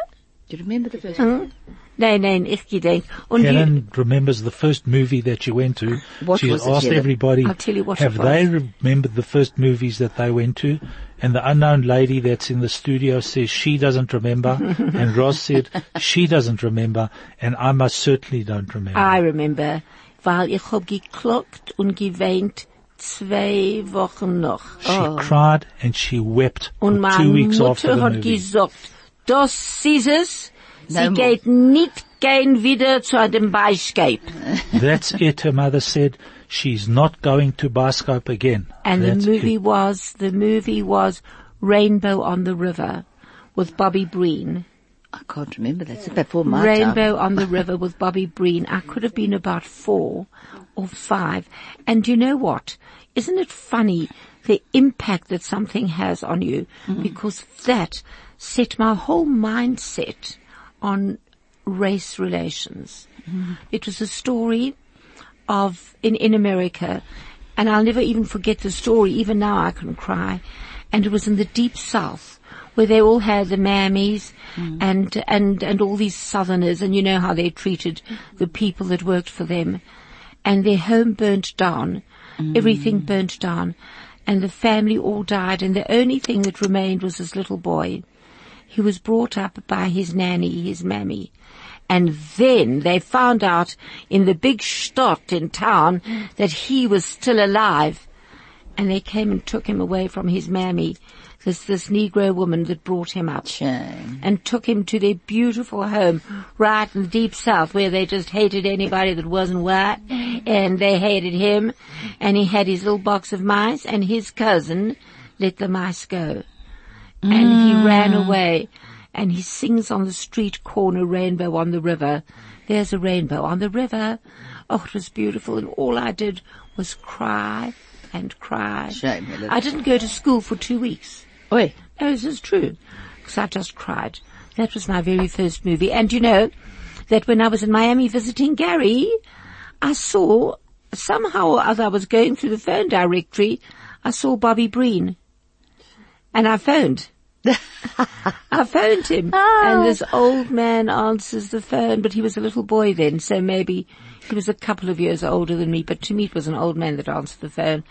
Do 0.49 0.57
you 0.57 0.63
remember 0.63 0.91
the 0.91 0.99
first 0.99 1.19
Hm? 1.19 1.51
Nein, 1.99 2.21
nein, 2.21 2.47
ich 2.47 2.69
gedenk. 2.69 3.05
Und 3.29 3.43
Helen 3.43 3.89
remembers 3.97 4.45
the 4.45 4.53
first 4.53 4.87
movie 4.87 5.21
that 5.23 5.43
she 5.43 5.51
went 5.51 5.79
to. 5.79 5.99
What 6.25 6.39
She's 6.39 6.53
was 6.53 6.65
it, 6.65 6.71
asked 6.71 6.93
everybody, 6.93 7.45
I'll 7.45 7.55
tell 7.55 7.75
you 7.75 7.83
what 7.83 7.99
have 7.99 8.17
they 8.17 8.47
remembered 8.47 9.17
the 9.17 9.23
first 9.25 9.59
movies 9.59 9.99
that 9.99 10.17
they 10.17 10.31
went 10.31 10.57
to? 10.59 10.79
And 11.21 11.35
the 11.35 11.43
unknown 11.45 11.83
lady 11.83 12.21
that's 12.21 12.51
in 12.51 12.61
the 12.61 12.69
studio 12.69 13.19
says 13.19 13.51
she 13.51 13.79
doesn't 13.79 14.13
remember. 14.13 14.57
and 14.79 15.17
Ross 15.17 15.41
said 15.41 15.69
she 15.99 16.29
doesn't 16.29 16.63
remember. 16.63 17.11
And 17.41 17.57
I 17.57 17.73
most 17.73 17.97
certainly 17.97 18.45
don't 18.45 18.73
remember. 18.73 19.01
I 19.01 19.19
remember, 19.19 19.83
weil 20.23 20.53
ich 20.53 20.71
hab 20.71 20.87
geklockt 20.87 21.75
und 21.77 21.97
geweint 21.97 22.69
zwei 22.97 23.83
Wochen 23.87 24.41
noch. 24.41 24.63
she 24.81 24.93
oh. 24.93 25.17
cried 25.17 25.67
and 25.83 25.97
she 25.97 26.21
wept 26.21 26.73
Und 26.79 27.01
meine 27.01 27.25
two 27.25 27.33
weeks 27.33 27.61
after 27.61 27.89
Mutter 27.89 27.97
the 27.97 28.03
hat 28.03 28.13
movie. 28.13 28.37
gesagt, 28.37 28.73
das 29.27 29.85
ist 29.85 30.07
es. 30.07 30.53
Sie 30.89 31.05
No 31.05 31.13
geht 31.13 31.47
nicht 31.47 32.05
gehen 32.21 32.63
wieder 32.63 33.03
zu 33.03 33.19
einem 33.19 33.53
Beiscape. 33.53 34.21
That's 34.73 35.13
it, 35.13 35.45
her 35.45 35.53
mother 35.53 35.81
said. 35.81 36.19
She's 36.49 36.89
not 36.89 37.21
going 37.21 37.53
to 37.59 37.69
Barscope 37.69 38.31
again. 38.31 38.69
And 38.85 39.05
That's 39.05 39.27
the 39.27 39.33
movie 39.33 39.55
it. 39.55 39.63
was, 39.63 40.15
the 40.15 40.33
movie 40.33 40.83
was 40.83 41.23
Rainbow 41.61 42.23
on 42.23 42.45
the 42.45 42.55
River 42.55 43.05
with 43.55 43.77
Bobby 43.77 44.07
Breen. 44.07 44.65
I 45.13 45.21
can't 45.29 45.57
remember. 45.59 45.85
That's 45.85 46.09
before 46.09 46.45
my 46.45 46.65
Rainbow 46.65 47.17
time. 47.17 47.25
on 47.25 47.35
the 47.35 47.47
River 47.59 47.77
with 47.77 47.99
Bobby 47.99 48.25
Breen. 48.27 48.65
I 48.67 48.81
could 48.81 49.03
have 49.03 49.15
been 49.15 49.35
about 49.35 49.63
four 49.63 50.27
or 50.75 50.87
five. 50.87 51.49
And 51.87 52.09
you 52.09 52.17
know 52.17 52.37
what? 52.37 52.79
Isn't 53.15 53.39
it 53.39 53.51
funny 53.51 54.09
the 54.45 54.63
impact 54.73 55.29
that 55.29 55.43
something 55.43 55.89
has 55.89 56.23
on 56.23 56.41
you? 56.41 56.67
Mm-hmm. 56.87 57.03
Because 57.03 57.45
that 57.65 58.03
set 58.39 58.79
my 58.79 58.95
whole 58.95 59.27
mindset 59.27 60.37
on 60.83 61.19
race 61.65 62.19
relations. 62.19 63.07
Mm-hmm. 63.29 63.55
It 63.71 63.87
was 63.87 64.01
a 64.01 64.07
story 64.07 64.75
of 65.49 65.97
in 66.03 66.15
in 66.17 66.35
America, 66.35 67.03
and 67.57 67.69
I'll 67.69 67.85
never 67.85 68.01
even 68.01 68.25
forget 68.25 68.59
the 68.59 68.71
story. 68.71 69.13
Even 69.13 69.39
now, 69.39 69.59
I 69.59 69.71
can 69.71 69.95
cry. 69.95 70.41
And 70.91 71.05
it 71.05 71.13
was 71.13 71.29
in 71.29 71.37
the 71.37 71.45
deep 71.45 71.77
South 71.77 72.39
where 72.79 72.87
they 72.87 73.03
all 73.03 73.19
had 73.19 73.49
the 73.49 73.57
mammies 73.57 74.33
mm. 74.55 74.79
and 74.81 75.25
and 75.27 75.65
and 75.65 75.83
all 75.83 75.97
these 75.97 76.15
Southerners, 76.15 76.81
and 76.81 76.95
you 76.95 77.03
know 77.03 77.19
how 77.19 77.35
they 77.35 77.51
treated 77.51 78.01
the 78.37 78.47
people 78.47 78.87
that 78.87 79.03
worked 79.03 79.29
for 79.29 79.43
them, 79.43 79.81
and 80.45 80.65
their 80.65 80.79
home 80.79 81.13
burnt 81.13 81.57
down, 81.57 82.05
mm. 82.39 82.57
everything 82.57 83.01
burnt 83.01 83.41
down, 83.41 83.75
and 84.29 84.41
the 84.41 84.49
family 84.49 84.97
all 84.97 85.25
died, 85.25 85.61
and 85.61 85.75
the 85.75 85.91
only 85.91 86.21
thing 86.21 86.43
that 86.43 86.61
remained 86.61 87.03
was 87.03 87.19
this 87.19 87.35
little 87.35 87.57
boy. 87.57 88.01
He 88.69 88.83
was 88.83 88.99
brought 88.99 89.39
up 89.39 89.67
by 89.67 89.89
his 89.89 90.15
nanny, 90.15 90.63
his 90.63 90.85
mammy. 90.85 91.33
And 91.89 92.11
then 92.37 92.81
they 92.81 92.99
found 92.99 93.43
out 93.43 93.75
in 94.11 94.27
the 94.27 94.35
big 94.35 94.63
stott 94.63 95.33
in 95.33 95.49
town 95.49 96.03
that 96.37 96.53
he 96.53 96.87
was 96.87 97.05
still 97.05 97.43
alive. 97.43 98.07
And 98.77 98.91
they 98.91 99.01
came 99.01 99.33
and 99.33 99.45
took 99.45 99.67
him 99.67 99.81
away 99.81 100.07
from 100.07 100.29
his 100.29 100.49
mammy, 100.49 100.97
this, 101.45 101.65
this 101.65 101.89
Negro 101.89 102.35
woman 102.35 102.65
that 102.65 102.85
brought 102.85 103.13
him 103.13 103.29
up. 103.29 103.47
Shame. 103.47 104.21
And 104.23 104.45
took 104.45 104.69
him 104.69 104.85
to 104.85 104.99
their 104.99 105.15
beautiful 105.15 105.89
home 105.89 106.21
right 106.59 106.95
in 106.95 107.03
the 107.03 107.09
deep 107.09 107.35
south 107.35 107.73
where 107.73 107.89
they 107.89 108.05
just 108.05 108.31
hated 108.31 108.67
anybody 108.67 109.15
that 109.15 109.27
wasn't 109.27 109.61
white. 109.61 109.99
And 110.11 110.79
they 110.79 110.99
hated 110.99 111.33
him. 111.33 111.73
And 112.21 112.37
he 112.37 112.45
had 112.45 112.67
his 112.67 112.85
little 112.85 112.99
box 112.99 113.33
of 113.33 113.41
mice 113.41 113.87
and 113.87 114.05
his 114.05 114.31
cousin 114.31 114.97
let 115.39 115.57
the 115.57 115.69
mice 115.69 116.05
go 116.05 116.43
and 117.23 117.33
he 117.33 117.73
mm. 117.73 117.85
ran 117.85 118.15
away 118.15 118.69
and 119.15 119.33
he 119.33 119.43
sings 119.43 119.91
on 119.91 120.05
the 120.05 120.13
street 120.13 120.63
corner 120.65 121.05
rainbow 121.05 121.57
on 121.57 121.71
the 121.71 121.81
river. 121.81 122.23
There's 122.67 122.93
a 122.93 122.99
rainbow 122.99 123.43
on 123.43 123.59
the 123.59 123.71
river. 123.71 124.19
Oh, 124.71 124.83
it 124.85 124.95
was 124.95 125.09
beautiful 125.09 125.59
and 125.59 125.69
all 125.69 125.99
I 125.99 126.13
did 126.13 126.41
was 126.77 126.95
cry 126.95 127.75
and 128.13 128.39
cry. 128.39 128.91
Shame. 128.91 129.27
I 129.51 129.61
didn't 129.61 129.83
go 129.83 129.99
to 129.99 130.09
school 130.09 130.41
for 130.41 130.57
two 130.57 130.79
weeks. 130.79 131.25
Oi. 131.53 131.75
No, 132.01 132.11
this 132.11 132.25
is 132.25 132.41
true. 132.41 132.77
Because 133.17 133.39
I 133.39 133.47
just 133.47 133.75
cried. 133.75 134.21
That 134.57 134.75
was 134.75 134.89
my 134.89 135.03
very 135.03 135.29
first 135.29 135.65
movie. 135.65 135.93
And 135.93 136.13
you 136.13 136.21
know, 136.21 136.51
that 137.09 137.27
when 137.27 137.41
I 137.41 137.49
was 137.49 137.63
in 137.63 137.71
Miami 137.71 138.09
visiting 138.09 138.55
Gary, 138.55 139.11
I 139.81 139.93
saw, 139.93 140.57
somehow 140.93 141.49
or 141.49 141.61
other 141.61 141.85
I 141.85 141.89
was 141.89 142.07
going 142.07 142.37
through 142.37 142.51
the 142.51 142.59
phone 142.59 142.89
directory, 142.89 143.61
I 144.05 144.11
saw 144.11 144.37
Bobby 144.37 144.69
Breen. 144.69 145.17
And 146.39 146.47
I 146.47 146.57
phoned. 146.57 147.09
I 148.53 148.65
phoned 148.65 149.09
him. 149.09 149.31
Oh. 149.33 149.63
And 149.65 149.85
this 149.85 150.05
old 150.13 150.53
man 150.53 150.89
answers 150.89 151.49
the 151.49 151.61
phone, 151.61 152.01
but 152.01 152.13
he 152.13 152.23
was 152.23 152.37
a 152.37 152.41
little 152.41 152.63
boy 152.63 152.95
then, 152.95 153.19
so 153.19 153.41
maybe 153.41 153.89
he 154.29 154.37
was 154.37 154.49
a 154.49 154.55
couple 154.55 154.89
of 154.89 155.01
years 155.01 155.25
older 155.25 155.57
than 155.57 155.73
me, 155.73 155.83
but 155.83 156.01
to 156.03 156.15
me 156.15 156.27
it 156.27 156.37
was 156.37 156.47
an 156.47 156.55
old 156.55 156.77
man 156.77 156.97
that 156.99 157.09
answered 157.09 157.41
the 157.41 157.51
phone. 157.51 157.83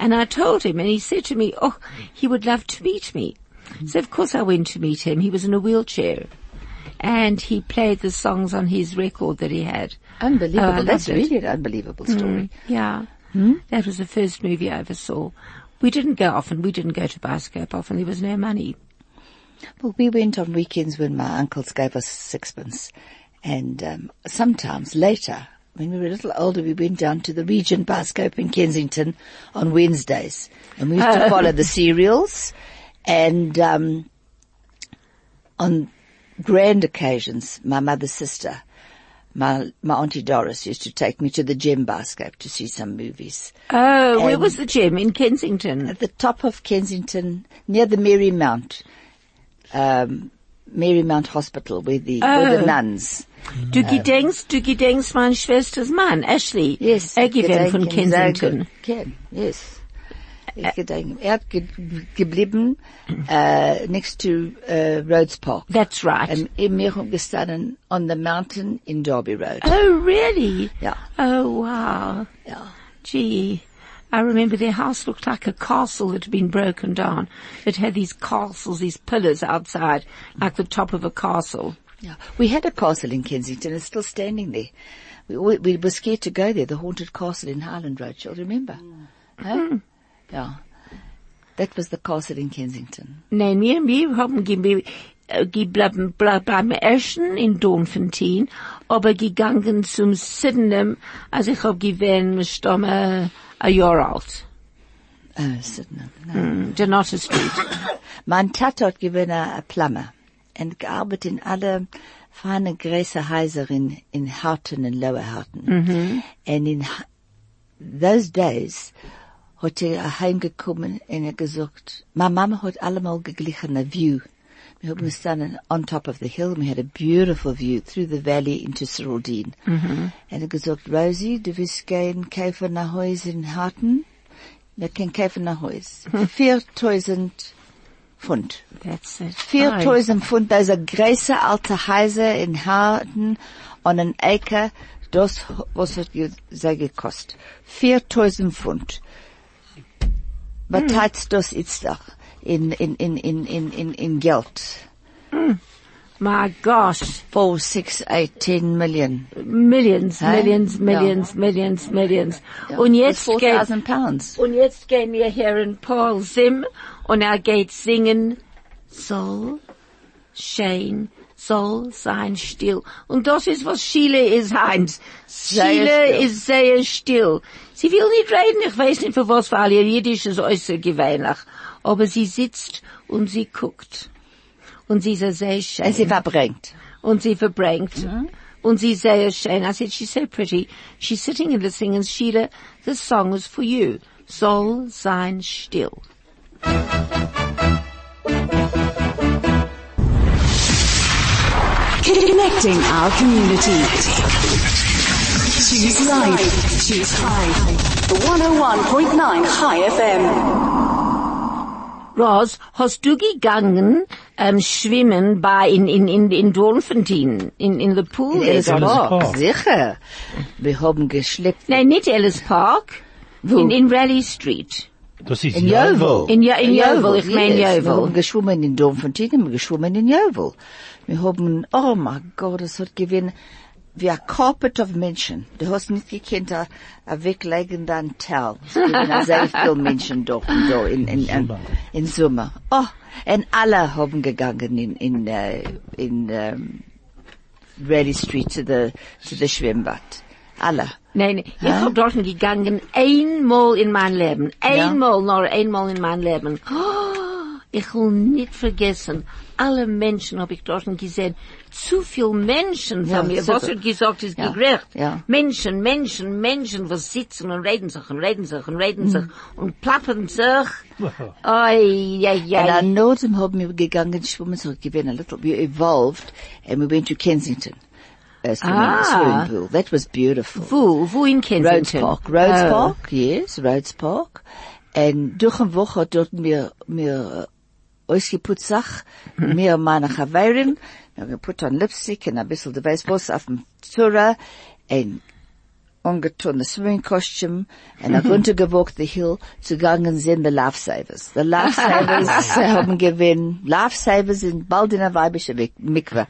And 0.00 0.12
I 0.12 0.24
told 0.24 0.64
him, 0.64 0.80
and 0.80 0.88
he 0.88 0.98
said 0.98 1.24
to 1.26 1.36
me, 1.36 1.54
oh, 1.62 1.78
he 2.12 2.26
would 2.26 2.44
love 2.44 2.66
to 2.66 2.82
meet 2.82 3.14
me. 3.14 3.36
So 3.86 4.00
of 4.00 4.10
course 4.10 4.34
I 4.34 4.42
went 4.42 4.66
to 4.68 4.80
meet 4.80 5.02
him. 5.02 5.20
He 5.20 5.30
was 5.30 5.44
in 5.44 5.54
a 5.54 5.60
wheelchair. 5.60 6.26
And 6.98 7.40
he 7.40 7.60
played 7.60 8.00
the 8.00 8.10
songs 8.10 8.52
on 8.52 8.66
his 8.66 8.96
record 8.96 9.38
that 9.38 9.52
he 9.52 9.62
had. 9.62 9.94
Unbelievable. 10.20 10.80
Oh, 10.80 10.82
That's 10.82 11.06
it. 11.06 11.14
really 11.14 11.36
an 11.36 11.46
unbelievable 11.46 12.06
story. 12.06 12.42
Mm, 12.42 12.50
yeah. 12.66 13.06
Hmm? 13.32 13.54
That 13.68 13.86
was 13.86 13.98
the 13.98 14.06
first 14.06 14.42
movie 14.42 14.70
I 14.70 14.78
ever 14.78 14.94
saw. 14.94 15.30
We 15.82 15.90
didn't 15.90 16.14
go 16.14 16.30
often. 16.30 16.62
We 16.62 16.70
didn't 16.70 16.92
go 16.92 17.08
to 17.08 17.20
Bioscope 17.20 17.74
often. 17.74 17.96
There 17.96 18.06
was 18.06 18.22
no 18.22 18.36
money. 18.36 18.76
Well, 19.80 19.94
we 19.98 20.08
went 20.08 20.38
on 20.38 20.52
weekends 20.52 20.96
when 20.96 21.16
my 21.16 21.38
uncles 21.38 21.72
gave 21.72 21.96
us 21.96 22.06
sixpence. 22.06 22.92
And 23.42 23.82
um, 23.82 24.12
sometimes 24.26 24.94
later, 24.94 25.48
when 25.74 25.90
we 25.90 25.98
were 25.98 26.06
a 26.06 26.10
little 26.10 26.32
older, 26.36 26.62
we 26.62 26.72
went 26.72 26.98
down 26.98 27.20
to 27.22 27.32
the 27.32 27.44
Regent 27.44 27.88
Bioscope 27.88 28.38
in 28.38 28.50
Kensington 28.50 29.16
on 29.56 29.72
Wednesdays. 29.72 30.48
And 30.78 30.88
we 30.88 30.96
used 30.96 31.18
to 31.18 31.28
follow 31.28 31.50
the 31.50 31.64
serials. 31.64 32.52
And 33.04 33.58
um, 33.58 34.08
on 35.58 35.90
grand 36.40 36.84
occasions, 36.84 37.60
my 37.64 37.80
mother's 37.80 38.12
sister, 38.12 38.62
my, 39.34 39.72
my 39.82 39.94
auntie 39.94 40.22
Doris 40.22 40.66
used 40.66 40.82
to 40.82 40.92
take 40.92 41.20
me 41.20 41.30
to 41.30 41.42
the 41.42 41.54
Gem 41.54 41.86
Bioscope 41.86 42.36
to 42.36 42.48
see 42.48 42.66
some 42.66 42.96
movies. 42.96 43.52
Oh, 43.70 44.24
where 44.24 44.38
was 44.38 44.56
the 44.56 44.66
gym? 44.66 44.98
In 44.98 45.12
Kensington. 45.12 45.88
At 45.88 45.98
the 45.98 46.08
top 46.08 46.44
of 46.44 46.62
Kensington, 46.62 47.46
near 47.66 47.86
the 47.86 47.96
Marymount, 47.96 48.82
um, 49.72 50.30
Marymount 50.74 51.28
Hospital, 51.28 51.80
where 51.82 51.98
the, 51.98 52.20
where 52.20 52.58
the 52.58 52.62
Oh. 52.62 52.66
nuns. 52.66 53.26
Du 53.70 53.82
gedenkst, 53.82 54.48
du 54.48 54.60
gedenkst 54.60 55.14
mein 55.14 55.34
Schwesters 55.34 55.90
Mann, 55.90 56.22
Ashley. 56.22 56.76
Yes. 56.78 57.16
Er 57.16 57.28
von 57.70 57.88
Kensington. 57.88 58.68
Ken, 58.82 59.16
yes. 59.32 59.81
Geblieben, 62.14 62.76
uh, 63.28 63.78
next 63.88 64.20
to 64.20 64.54
uh, 64.68 65.02
Rhodes 65.04 65.36
Park. 65.36 65.64
That's 65.68 66.04
right. 66.04 66.28
And 66.28 66.48
haben 66.58 67.10
gestanden 67.10 67.76
on 67.90 68.06
the 68.06 68.16
mountain 68.16 68.80
in 68.86 69.02
Derby 69.02 69.36
Road. 69.36 69.60
oh, 69.64 69.92
really? 69.92 70.70
Yeah. 70.80 70.96
Oh, 71.18 71.50
wow. 71.60 72.26
Yeah. 72.46 72.68
Gee. 73.02 73.62
I 74.12 74.20
remember 74.20 74.58
their 74.58 74.72
house 74.72 75.06
looked 75.06 75.26
like 75.26 75.46
a 75.46 75.54
castle 75.54 76.08
that 76.08 76.24
had 76.24 76.30
been 76.30 76.48
broken 76.48 76.92
down. 76.92 77.30
It 77.64 77.76
had 77.76 77.94
these 77.94 78.12
castles, 78.12 78.80
these 78.80 78.98
pillars 78.98 79.42
outside, 79.42 80.04
like 80.38 80.56
the 80.56 80.64
top 80.64 80.92
of 80.92 81.02
a 81.04 81.10
castle. 81.10 81.76
Yeah. 82.00 82.16
We 82.36 82.48
had 82.48 82.66
a 82.66 82.70
castle 82.70 83.12
in 83.12 83.22
Kensington. 83.22 83.72
It's 83.72 83.86
still 83.86 84.02
standing 84.02 84.50
there. 84.52 84.68
We, 85.28 85.38
we, 85.38 85.58
we 85.58 85.76
were 85.78 85.88
scared 85.88 86.20
to 86.22 86.30
go 86.30 86.52
there, 86.52 86.66
the 86.66 86.76
haunted 86.76 87.14
castle 87.14 87.48
in 87.48 87.60
Highland 87.60 88.00
Road. 88.00 88.20
Shall 88.20 88.34
you 88.34 88.42
remember? 88.42 88.78
Huh? 89.38 89.78
Yeah. 90.32 90.54
That 91.56 91.76
was 91.76 91.88
the 91.90 91.98
castle 91.98 92.38
in 92.38 92.48
Kensington. 92.50 93.22
Nein, 93.30 93.60
wir, 93.60 93.86
wir 93.86 94.16
haben 94.16 94.42
ge- 94.44 94.84
geblieben 95.50 96.14
ble- 96.18 96.40
beim 96.40 96.70
ersten 96.70 97.36
in 97.36 97.60
Doornfontein, 97.60 98.48
aber 98.88 99.12
gegangen 99.14 99.84
zum 99.84 100.14
Sydenham, 100.14 100.96
als 101.30 101.48
ich 101.48 101.62
hab 101.62 101.78
gewesen, 101.78 102.42
stamme 102.44 103.30
ein 103.58 103.74
Jahr 103.74 104.14
alt. 104.14 104.44
Oh, 105.38 105.42
Sydenham. 105.60 106.10
No. 106.26 106.40
Mm, 106.40 106.74
Janata 106.76 107.18
Street. 107.18 107.50
Mein 108.26 108.52
Tat 108.52 108.80
hat 108.80 108.98
gewonnen 109.00 109.30
ein 109.30 109.62
Plumber 109.68 110.12
und 110.58 110.78
gearbeitet 110.78 111.32
in 111.32 111.42
alle 111.42 111.86
feine 112.30 112.74
große 112.76 113.28
Häuser 113.28 113.68
in, 113.70 113.98
in 114.10 114.42
Houghton 114.42 114.84
und 114.86 114.94
Lower 114.94 115.34
Houghton. 115.34 116.22
And 116.46 116.66
in 116.68 116.84
those 117.78 118.30
days 118.30 118.92
hat 119.62 119.80
er 119.80 120.20
heimgekommen 120.20 121.00
und 121.06 121.24
er 121.24 121.32
gesagt, 121.32 122.04
meine 122.14 122.34
Mama 122.34 122.62
hat 122.62 122.82
allemal 122.82 123.20
geglichen 123.20 123.76
a 123.76 123.84
view. 123.84 124.20
Wir 124.80 124.90
haben 124.90 125.04
gestanden 125.04 125.58
on 125.68 125.86
top 125.86 126.08
of 126.08 126.18
the 126.18 126.28
hill. 126.28 126.56
We 126.56 126.68
had 126.68 126.78
a 126.78 126.82
beautiful 126.82 127.54
view 127.56 127.80
through 127.80 128.08
the 128.08 128.24
valley 128.24 128.56
into 128.56 128.84
Ceraldine. 128.84 129.52
Und 130.28 130.42
er 130.42 130.48
gesagt, 130.48 130.90
Rosie, 130.90 131.40
du 131.40 131.56
wirst 131.56 131.86
gehen 131.86 132.28
kaufen 132.30 132.72
nach 132.72 132.92
Haus 132.92 133.24
in 133.24 133.54
Houghton? 133.54 134.04
Wir 134.74 134.88
können 134.88 135.12
kaufen 135.12 135.44
nach 135.44 135.60
Haus. 135.60 136.06
4000 136.34 137.54
Pfund. 138.18 138.64
That's 138.82 139.20
it. 139.20 139.34
4000 139.34 140.24
Pfund, 140.24 140.50
da 140.50 140.58
ist 140.58 140.70
ein 140.70 140.86
große 140.86 141.40
alte 141.40 141.86
Häuser 141.86 142.34
in 142.34 142.64
Harden 142.64 143.38
an 143.84 144.00
ein 144.00 144.14
Acre, 144.20 144.72
das, 145.12 145.44
was 145.74 145.96
hat 145.96 146.10
sei 146.50 146.74
gekostet? 146.74 147.36
4000 147.64 148.52
Pfund. 148.52 149.00
Heißt 150.72 151.32
das 151.32 151.50
jetzt 151.52 151.84
doch 151.84 152.00
in, 152.42 152.72
in, 152.72 152.94
in, 152.96 153.16
in, 153.16 153.46
in, 153.46 153.70
in, 153.72 153.94
in 153.94 154.20
Geld? 154.20 154.62
My 156.18 156.54
gosh. 156.62 157.00
Four, 157.32 157.58
six, 157.58 158.02
eight, 158.08 158.38
ten 158.38 158.76
million. 158.78 159.26
Millions, 159.44 160.20
Hä? 160.20 160.36
millions, 160.36 160.74
Ja. 160.78 160.84
millions, 160.84 161.34
millions, 161.34 161.90
millions. 161.90 162.42
Und 162.78 162.94
jetzt 162.94 163.24
Four 163.24 163.38
geht, 163.38 163.56
thousand 163.58 163.84
pounds. 163.84 164.38
und 164.38 164.54
jetzt 164.54 164.86
gehen 164.88 165.12
wir 165.12 165.26
hier 165.28 165.56
in 165.56 165.76
Paul 165.78 166.20
Sim 166.20 166.64
und 167.08 167.22
er 167.22 167.38
geht 167.40 167.72
singen, 167.72 168.36
soll 168.88 169.58
Shane 170.34 171.08
soll 171.46 171.92
sein 171.92 172.36
still. 172.36 172.82
Und 173.08 173.26
das 173.26 173.46
ist 173.46 173.64
was 173.64 173.82
Schiele 173.82 174.24
ist, 174.24 174.54
Heinz. 174.54 175.00
Schiele 175.28 176.18
ist 176.18 176.46
sehr 176.46 176.84
still. 176.84 177.40
Sie 177.74 177.90
will 177.90 178.08
nicht 178.18 178.30
reden, 178.30 178.62
ich 178.66 178.78
weiß 178.78 179.00
nicht 179.00 179.14
für 179.14 179.28
was, 179.28 179.50
weil 179.52 179.72
ihr 179.72 179.84
Jiddisch 179.84 180.26
ist 180.26 180.38
äußerst 180.38 180.82
gewöhnlich. 180.82 181.38
Aber 181.82 182.06
sie 182.06 182.26
sitzt 182.26 182.82
und 183.08 183.28
sie 183.28 183.46
guckt. 183.46 184.10
Und 184.88 185.02
sie 185.02 185.14
ist 185.14 185.38
sehr 185.38 185.62
schön. 185.62 185.86
Und 185.86 185.94
sie 185.94 186.06
verbringt. 186.06 186.74
und 187.02 187.22
sie 187.22 187.36
verbringt. 187.36 188.08
Und 188.62 188.78
sie 188.78 188.92
ist 188.92 189.02
sehr 189.02 189.30
schön. 189.30 189.64
I 189.64 189.72
said, 189.72 189.92
she's 189.92 190.12
so 190.12 190.26
pretty. 190.26 190.68
She's 190.98 191.20
sitting 191.20 191.52
and 191.52 191.62
listening 191.62 191.96
and 191.96 192.06
Sheila, 192.06 192.48
this 192.84 193.00
song 193.00 193.34
is 193.34 193.46
for 193.46 193.62
you. 193.62 193.98
Soll 194.26 194.88
sein 194.88 195.42
still. 195.42 196.00
Connecting 202.12 202.76
our 202.92 203.10
community. 203.16 203.78
Choose 205.64 206.06
life. 206.06 206.86
Choose 206.86 207.12
high. 207.16 207.52
101.9 208.12 209.44
Chai 209.56 209.88
FM. 209.88 210.22
Ross, 212.18 212.58
hast 212.74 213.06
du 213.06 213.16
gegangen, 213.16 214.04
ähm, 214.36 214.60
schwimmen 214.60 215.40
bei, 215.40 215.70
in, 215.70 215.88
in, 215.88 216.06
in, 216.08 216.30
in 216.30 216.52
Doornfontein, 216.52 217.50
in, 217.56 217.80
in 217.80 217.94
the 217.96 218.02
pool? 218.02 218.34
In 218.34 218.40
there, 218.42 218.50
Ellis 218.56 218.66
Park, 218.68 219.08
Park. 219.08 219.36
sicher. 219.38 219.96
Wir 220.58 220.80
haben 220.80 221.08
geschleppt. 221.08 221.66
Nein, 221.70 221.88
nicht 221.88 222.06
Ellis 222.08 222.42
Park. 222.42 222.92
Wo? 223.42 223.56
In, 223.58 223.70
in 223.70 223.88
Raleigh 223.90 224.22
Street. 224.22 224.88
Das 225.24 225.42
ist 225.44 225.56
In 225.56 225.68
Yeoville. 225.68 226.26
In, 226.28 226.42
Jo- 226.42 226.58
in 226.60 226.74
Yeoville, 226.74 227.18
ich 227.20 227.26
mein 227.26 227.56
yes. 227.56 227.84
Wir 227.84 227.92
haben 227.92 228.12
geschwommen 228.12 228.62
in 228.62 228.76
Doornfontein, 228.76 229.30
wir 229.30 229.38
haben 229.38 229.52
geschwommen 229.52 229.94
in 229.94 230.08
Yeoville. 230.08 230.52
Wir 231.06 231.22
haben, 231.22 231.66
oh 231.72 231.94
mein 231.94 232.32
Gott, 232.36 232.60
es 232.60 232.78
hat 232.78 232.94
gewinn, 232.96 233.32
wie 233.94 234.10
ein 234.10 234.18
Carpet 234.26 234.80
of 234.80 234.94
Menschen. 234.94 235.46
Du 235.58 235.68
hast 235.68 235.90
nicht 235.90 236.08
gekannt, 236.08 236.52
a, 236.52 236.66
a 237.06 237.22
weglegen 237.22 237.86
dann 237.86 238.16
Tell. 238.18 238.54
Es 238.66 238.74
gibt 238.74 239.26
sehr 239.26 239.48
viele 239.48 239.74
Menschen 239.74 240.24
dort, 240.24 240.48
da 240.48 240.86
in, 240.86 241.06
in, 241.08 241.26
in, 241.28 241.46
Sommer. 241.46 241.60
in 241.92 242.06
Sommer. 242.06 242.52
Oh, 242.70 242.86
und 243.26 243.46
alle 243.50 243.94
haben 243.94 244.22
gegangen 244.22 244.78
in, 244.78 244.96
in, 244.96 245.28
uh, 245.28 245.62
in, 245.96 246.30
um, 246.30 246.82
Raleigh 247.78 248.14
Street 248.14 248.50
to 248.50 248.62
the, 248.62 248.92
to 249.26 249.34
the 249.34 249.48
Schwimmbad. 249.48 250.00
Alle. 250.58 250.88
Nein, 251.14 251.38
ich 251.38 251.62
hab 251.62 251.94
dorthin 251.94 252.22
gegangen, 252.22 252.80
einmal 252.92 253.76
in 253.76 253.92
mein 253.92 254.14
Leben. 254.14 254.52
Einmal, 254.60 255.20
nur 255.20 255.42
einmal 255.42 255.90
in 255.90 256.00
mein 256.00 256.22
Leben. 256.22 256.60
Oh, 256.70 257.58
ich 257.70 257.94
will 257.94 258.10
nicht 258.10 258.54
vergessen, 258.54 259.24
alle 259.56 259.86
Menschen 259.86 260.40
hab 260.40 260.50
ich 260.50 260.62
dorthin 260.62 260.96
gesehen. 260.96 261.34
Zu 261.70 262.02
viel 262.02 262.30
Menschen 262.30 263.06
Ja, 263.06 263.18
von 263.18 263.28
mir. 263.28 263.42
super. 263.42 263.56
Was 263.56 263.68
wird 263.68 263.82
gesagt, 263.82 264.22
ist 264.22 264.38
Ja, 264.38 264.50
gerecht. 264.52 264.86
ja. 264.94 265.22
Menschen, 265.26 265.80
Menschen, 265.80 266.40
Menschen, 266.40 266.88
was 266.90 267.12
sitzen 267.12 267.50
und 267.50 267.60
reden 267.66 267.88
sich 267.88 268.08
und 268.10 268.18
reden 268.18 268.44
sich 268.44 268.66
und 268.68 268.74
Mhm. 268.74 268.80
reden 268.80 269.08
sich 269.08 269.22
und 269.56 269.80
plappern 269.80 270.28
sich. 270.28 270.68
Oi, 271.44 272.18
ja, 272.20 272.32
And 272.32 272.48
ja. 272.48 272.80
I 272.80 272.82
know 272.82 273.14
them 273.14 273.36
haben 273.38 273.58
wir 273.58 273.72
gegangen 273.72 274.22
schwimmen, 274.22 274.56
so 274.56 274.72
given 274.80 275.08
a 275.08 275.12
little, 275.12 275.38
we 275.42 275.54
evolved 275.54 276.32
and 276.68 276.80
we 276.80 276.88
went 276.90 277.08
to 277.08 277.14
Kensington. 277.14 277.74
Uh, 278.44 278.54
swimming, 278.56 278.76
Ah. 278.76 279.04
swimming 279.04 279.48
pool. 279.48 279.68
That 279.70 279.92
was 279.92 280.06
beautiful. 280.08 280.64
Wo, 280.68 281.06
wo 281.12 281.24
in 281.24 281.36
Rhodes 281.36 281.48
Kensington? 281.48 282.00
Park. 282.00 282.28
Rhodes 282.28 282.62
Oh. 282.64 282.70
Park, 282.70 283.12
yes, 283.12 283.58
Rhodes 283.62 283.92
Park. 283.92 284.42
Und 284.94 285.38
durch 285.38 285.60
eine 285.60 285.74
Woche 285.74 286.06
dort 286.06 286.32
mir, 286.32 286.72
mir 286.86 287.46
ausgeputzt 288.12 288.66
Sach, 288.66 289.04
mir 289.36 289.74
hmm. 289.74 289.80
und 289.80 289.84
meine 289.84 290.08
Chaveirin, 290.08 290.78
wir 291.14 291.24
haben 291.24 291.30
geputzt 291.30 291.62
on 291.62 291.74
Lipstick 291.74 292.26
und 292.26 292.38
ein 292.38 292.48
bisschen, 292.48 292.72
was, 293.08 293.30
auf 293.30 293.46
dem 293.46 293.64
Zura, 293.80 294.36
und 294.88 295.20
ungetun 296.04 296.58
the 296.58 296.64
swimming 296.64 297.00
costume, 297.02 297.66
and 298.00 298.16
I've 298.16 298.24
runtergewalkt 298.24 298.94
the 298.96 299.04
hill 299.04 299.40
zu 299.60 299.76
gangen 299.76 300.18
sehen 300.18 300.42
the 300.42 300.50
Lifesavers. 300.50 301.32
The 301.32 301.44
Lifesavers 301.44 302.28
haben 302.56 302.98
gewinn, 303.04 303.60
Lifesavers 303.64 304.40
sind 304.40 304.68
bald 304.68 304.92
in 304.92 305.00
a 305.00 305.10
weibische 305.14 305.54
Mik- 305.54 305.78
Mikve. 305.78 306.26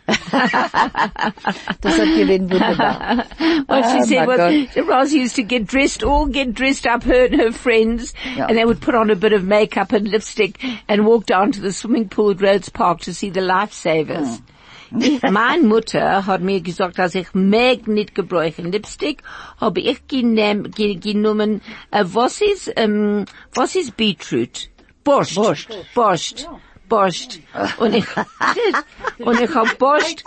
das 1.81 1.99
hat 1.99 2.09
gewinn 2.17 2.51
wunderbar. 2.51 3.25
What 3.67 3.85
she 3.91 3.99
Oh, 3.99 4.05
said 4.05 4.27
was, 4.27 4.77
Roz 4.87 5.13
used 5.13 5.37
to 5.37 5.43
get 5.43 5.67
dressed, 5.67 6.03
all 6.03 6.27
get 6.27 6.55
dressed 6.55 6.87
up, 6.87 7.03
her 7.05 7.25
and 7.27 7.35
her 7.41 7.53
friends, 7.53 8.13
Yeah. 8.37 8.47
and 8.49 8.59
they 8.59 8.65
would 8.65 8.81
put 8.81 8.95
on 8.95 9.11
a 9.11 9.17
bit 9.17 9.33
of 9.33 9.45
makeup 9.45 9.93
and 9.93 10.09
lipstick 10.09 10.63
and 10.89 11.07
walk 11.07 11.27
down 11.27 11.53
to 11.53 11.61
the 11.61 11.73
swimming 11.73 12.09
pool 12.09 12.31
at 12.33 12.41
Rhodes 12.43 12.69
Park 12.69 13.01
to 13.03 13.15
see 13.15 13.31
the 13.31 13.41
lifesavers. 13.41 14.35
Ich, 14.35 14.39
hmm. 14.41 14.45
mein 15.31 15.67
Mutter 15.67 16.27
hat 16.27 16.43
mir 16.43 16.61
gesagt, 16.61 16.99
dass 16.99 17.15
ich 17.15 17.29
mag 17.35 17.87
nicht 17.87 18.15
gebräuchen 18.15 18.73
Lipstick, 18.73 19.23
habe 19.61 19.81
ich 19.81 20.07
genehm, 20.07 20.71
ge, 20.71 20.97
genommen, 20.97 21.61
äh, 21.91 22.05
was 22.05 22.41
ist, 22.41 22.73
ähm, 22.77 23.25
was 23.55 23.75
ist 23.75 23.97
Beetroot? 23.97 24.71
Borscht. 25.05 25.35
Borscht. 25.35 25.71
Borscht. 25.95 26.49
Borscht. 26.89 27.41
Und 27.79 27.95
ich, 27.95 28.07
und 29.19 29.41
ich 29.41 29.55
hab 29.55 29.79
Borscht, 29.79 30.25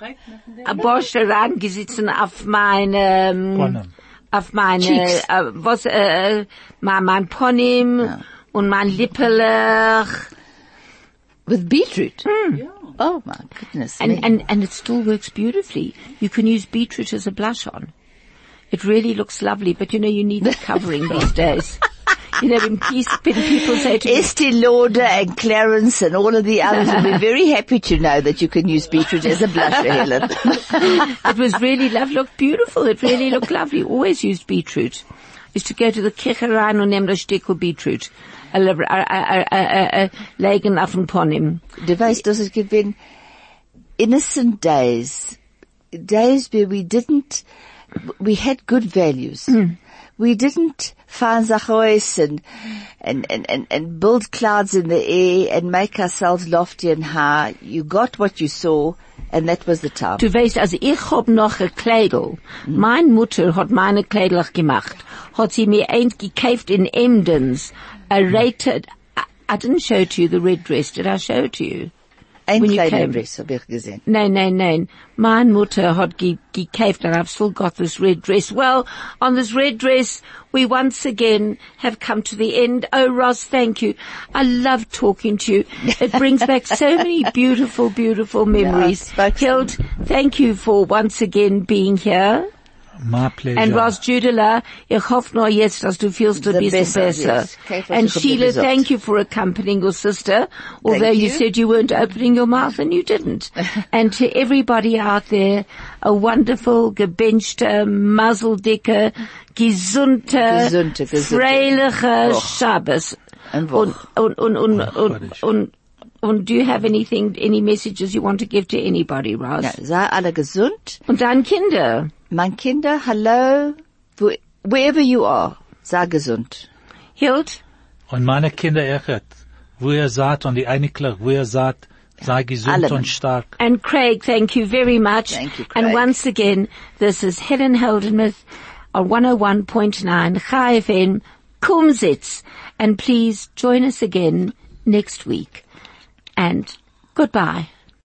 äh, 0.00 0.74
Borscht 0.74 1.16
reingesessen 1.16 2.08
auf 2.08 2.44
meine, 2.44 3.30
ähm, 3.30 3.82
auf 4.30 4.52
meine, 4.52 5.02
äh, 5.02 5.44
was, 5.52 5.84
äh, 5.86 6.46
mein, 6.80 7.04
mein 7.04 7.28
Ponym 7.28 8.08
und 8.52 8.68
mein 8.68 8.88
Lippeler. 8.88 10.06
With 11.46 11.68
beetroot? 11.68 12.24
Hmm. 12.26 12.62
Oh 12.98 13.22
my 13.24 13.38
goodness. 13.58 14.00
And, 14.00 14.12
me. 14.12 14.20
and, 14.22 14.44
and 14.48 14.62
it 14.62 14.70
still 14.70 15.02
works 15.02 15.28
beautifully. 15.28 15.94
You 16.20 16.28
can 16.28 16.46
use 16.46 16.64
beetroot 16.64 17.12
as 17.12 17.26
a 17.26 17.32
blush 17.32 17.66
on. 17.66 17.92
It 18.70 18.84
really 18.84 19.14
looks 19.14 19.42
lovely, 19.42 19.74
but 19.74 19.92
you 19.92 19.98
know, 19.98 20.08
you 20.08 20.24
need 20.24 20.44
the 20.44 20.54
covering 20.54 21.08
these 21.08 21.32
days. 21.44 21.78
You 22.42 22.48
know, 22.48 22.58
when, 22.58 22.78
people 22.78 23.76
say 23.76 23.98
to 23.98 24.10
Estee 24.10 24.50
Lauder 24.52 25.02
and 25.02 25.36
Clarins 25.36 26.04
and 26.04 26.16
all 26.16 26.34
of 26.34 26.44
the 26.44 26.62
others 26.62 26.92
will 26.92 27.12
be 27.12 27.18
very 27.18 27.48
happy 27.48 27.78
to 27.78 27.98
know 27.98 28.20
that 28.20 28.42
you 28.42 28.48
can 28.48 28.68
use 28.68 28.88
beetroot 28.88 29.24
as 29.24 29.40
a 29.40 29.46
blusher, 29.46 29.90
Helen. 29.90 30.28
it 31.24 31.38
was 31.38 31.60
really 31.60 31.88
lovely, 31.90 32.14
looked 32.16 32.36
beautiful. 32.36 32.86
It 32.86 33.02
really 33.02 33.30
looked 33.30 33.50
lovely. 33.50 33.84
Always 33.84 34.24
used 34.24 34.46
beetroot. 34.46 35.04
Used 35.54 35.68
to 35.68 35.74
go 35.74 35.90
to 35.90 36.02
the 36.02 36.10
Kicherein 36.10 36.80
und 36.80 36.90
nehmen 36.90 37.06
das 37.06 37.20
Stückel 37.20 37.54
beetroot. 37.54 38.10
Legen 40.38 40.78
auf 40.78 40.92
den 40.92 41.06
Ponym. 41.06 41.60
Du 41.86 41.98
weißt, 41.98 42.26
das 42.26 42.38
ist 42.38 42.52
gewinn 42.52 42.94
innocent 43.98 44.60
days, 44.60 45.38
days 45.92 46.52
where 46.52 46.66
we 46.66 46.82
didn't, 46.82 47.44
we 48.18 48.34
had 48.34 48.66
good 48.66 48.84
values. 48.84 49.46
Hmm. 49.46 49.74
We 50.16 50.36
didn't 50.36 50.94
find 51.08 51.44
Zachois 51.44 52.22
and, 52.22 52.40
and, 53.00 53.26
and, 53.30 53.50
and, 53.50 53.66
and 53.68 53.98
build 53.98 54.30
clouds 54.30 54.76
in 54.76 54.88
the 54.88 55.04
air 55.04 55.48
and 55.50 55.72
make 55.72 55.98
ourselves 55.98 56.46
lofty 56.46 56.90
and 56.92 57.02
high. 57.02 57.56
You 57.60 57.82
got 57.82 58.16
what 58.16 58.40
you 58.40 58.46
saw 58.46 58.94
and 59.32 59.48
that 59.48 59.66
was 59.66 59.80
the 59.80 59.90
time. 59.90 60.18
Du 60.18 60.32
weißt, 60.32 60.58
also 60.58 60.76
ich 60.80 61.10
hab 61.10 61.26
noch 61.26 61.58
ein 61.58 61.74
Kleidel. 61.74 62.38
Meine 62.66 63.08
hmm. 63.08 63.14
Mutter 63.14 63.56
hat 63.56 63.70
meine 63.70 64.04
Kleidel 64.04 64.44
gemacht. 64.52 64.96
Hat 65.32 65.52
sie 65.52 65.66
mir 65.66 65.90
eins 65.90 66.16
gekauft 66.16 66.70
in 66.70 66.86
Emdens. 66.86 67.72
A 68.10 68.24
rated, 68.24 68.86
I, 69.16 69.24
I 69.48 69.56
didn't 69.56 69.80
show 69.80 69.98
it 69.98 70.10
to 70.12 70.22
you 70.22 70.28
the 70.28 70.40
red 70.40 70.64
dress. 70.64 70.90
Did 70.92 71.06
I 71.06 71.16
show 71.16 71.44
it 71.44 71.52
to 71.54 71.64
you? 71.64 71.90
Ein 72.46 72.60
when 72.60 72.72
you 72.72 72.88
came. 72.90 73.10
Dress 73.10 73.38
hab 73.38 73.50
ich 73.50 73.66
gesehen. 73.66 74.02
Nein, 74.04 74.34
nein, 74.34 74.58
nein. 74.58 74.88
Meine 75.16 75.50
Mutter 75.50 75.82
eh, 75.82 75.94
hat 75.94 76.18
ge 76.18 76.36
gekauft 76.52 77.04
and 77.04 77.16
I've 77.16 77.30
still 77.30 77.50
got 77.50 77.76
this 77.76 77.98
red 77.98 78.20
dress. 78.20 78.52
Well, 78.52 78.86
on 79.22 79.34
this 79.34 79.54
red 79.54 79.78
dress, 79.78 80.20
we 80.52 80.66
once 80.66 81.06
again 81.06 81.56
have 81.78 82.00
come 82.00 82.22
to 82.24 82.36
the 82.36 82.62
end. 82.62 82.86
Oh, 82.92 83.08
Ross, 83.10 83.44
thank 83.44 83.80
you. 83.80 83.94
I 84.34 84.42
love 84.42 84.90
talking 84.90 85.38
to 85.38 85.52
you. 85.54 85.64
It 86.00 86.12
brings 86.12 86.44
back 86.44 86.66
so 86.66 86.96
many 86.98 87.24
beautiful, 87.30 87.88
beautiful 87.88 88.44
memories. 88.44 89.06
spoke- 89.06 89.38
Hild, 89.38 89.70
thank 90.02 90.38
you 90.38 90.54
for 90.54 90.84
once 90.84 91.22
again 91.22 91.60
being 91.60 91.96
here. 91.96 92.46
My 93.02 93.28
pleasure. 93.30 93.58
And 93.60 93.74
Ross 93.74 93.98
Judela, 94.06 94.62
ich 94.88 95.08
hoffe 95.10 95.34
nur 95.36 95.48
jetzt, 95.48 95.82
dass 95.84 95.98
du 95.98 96.10
fühlst 96.10 96.46
ein 96.46 96.54
The 96.54 96.58
bisschen 96.60 96.78
besser, 96.80 97.00
besser. 97.06 97.48
yes. 97.70 97.90
And 97.90 98.10
Sheila, 98.10 98.52
thank 98.52 98.90
you 98.90 98.98
for 98.98 99.18
accompanying 99.18 99.82
your 99.82 99.92
sister, 99.92 100.48
although 100.84 101.10
you. 101.10 101.24
you. 101.24 101.28
said 101.30 101.56
you 101.56 101.68
weren't 101.68 101.92
opening 101.92 102.36
your 102.36 102.46
mouth 102.46 102.78
and 102.78 102.92
you 102.94 103.02
didn't. 103.02 103.50
and 103.92 104.12
to 104.14 104.28
everybody 104.36 104.98
out 104.98 105.26
there, 105.30 105.64
a 106.02 106.12
wonderful, 106.14 106.92
gebenchte, 106.92 107.84
muzzledicke, 107.86 109.12
gesunde, 109.54 110.60
Gesunde, 110.64 111.06
gesunde. 111.06 111.42
freiliche 111.42 112.34
Woch. 112.34 112.44
Shabbos. 112.58 113.16
Ein 113.52 113.64
Und, 113.68 113.94
Woch. 113.94 114.06
und, 114.22 114.38
und, 114.38 114.56
und, 114.56 114.80
und, 114.96 115.42
und, 115.42 115.72
und 116.20 116.48
do 116.48 116.54
you 116.54 116.64
have 116.66 116.84
anything, 116.86 117.36
any 117.40 117.60
messages 117.60 118.14
you 118.14 118.22
want 118.22 118.40
to 118.40 118.46
give 118.46 118.66
to 118.68 118.78
anybody, 118.78 119.34
Ross? 119.34 119.64
Ja, 119.64 119.72
sei 119.84 120.06
alle 120.10 120.32
gesund. 120.32 121.00
Und 121.06 121.20
deine 121.20 121.42
Kinder. 121.42 122.08
Mein 122.34 122.56
Kinder, 122.56 122.98
hello, 123.06 123.74
wo, 124.16 124.30
wherever 124.64 125.00
you 125.00 125.24
are, 125.24 125.56
sei 125.82 126.06
gesund. 126.06 126.68
Hild? 127.14 127.62
Und 128.10 128.24
meine 128.24 128.50
Kinder 128.50 128.82
echt, 128.82 129.24
wo 129.78 129.92
ihr 129.92 130.08
seid 130.08 130.44
und 130.44 130.56
die 130.56 130.66
Einiglich, 130.66 131.14
wo 131.20 131.30
ihr 131.30 131.44
seid, 131.44 131.76
sei 132.20 132.42
gesund 132.42 132.74
Alle. 132.74 132.92
und 132.92 133.06
stark. 133.06 133.56
And 133.60 133.80
Craig, 133.84 134.24
thank 134.24 134.56
you 134.56 134.66
very 134.66 134.98
much. 134.98 135.30
Thank 135.30 135.60
you, 135.60 135.64
Craig. 135.64 135.84
And 135.84 135.94
once 135.94 136.26
again, 136.26 136.66
this 136.98 137.22
is 137.22 137.38
Helen 137.38 137.76
Heldenmuth 137.76 138.44
on 138.92 139.08
101.9 139.08 140.40
Chai 140.50 140.80
FM, 140.80 141.20
Kumzits. 141.60 142.42
And 142.80 142.98
please 142.98 143.48
join 143.54 143.84
us 143.84 144.02
again 144.02 144.52
next 144.84 145.24
week. 145.24 145.64
And 146.36 146.66
Goodbye. 147.14 147.68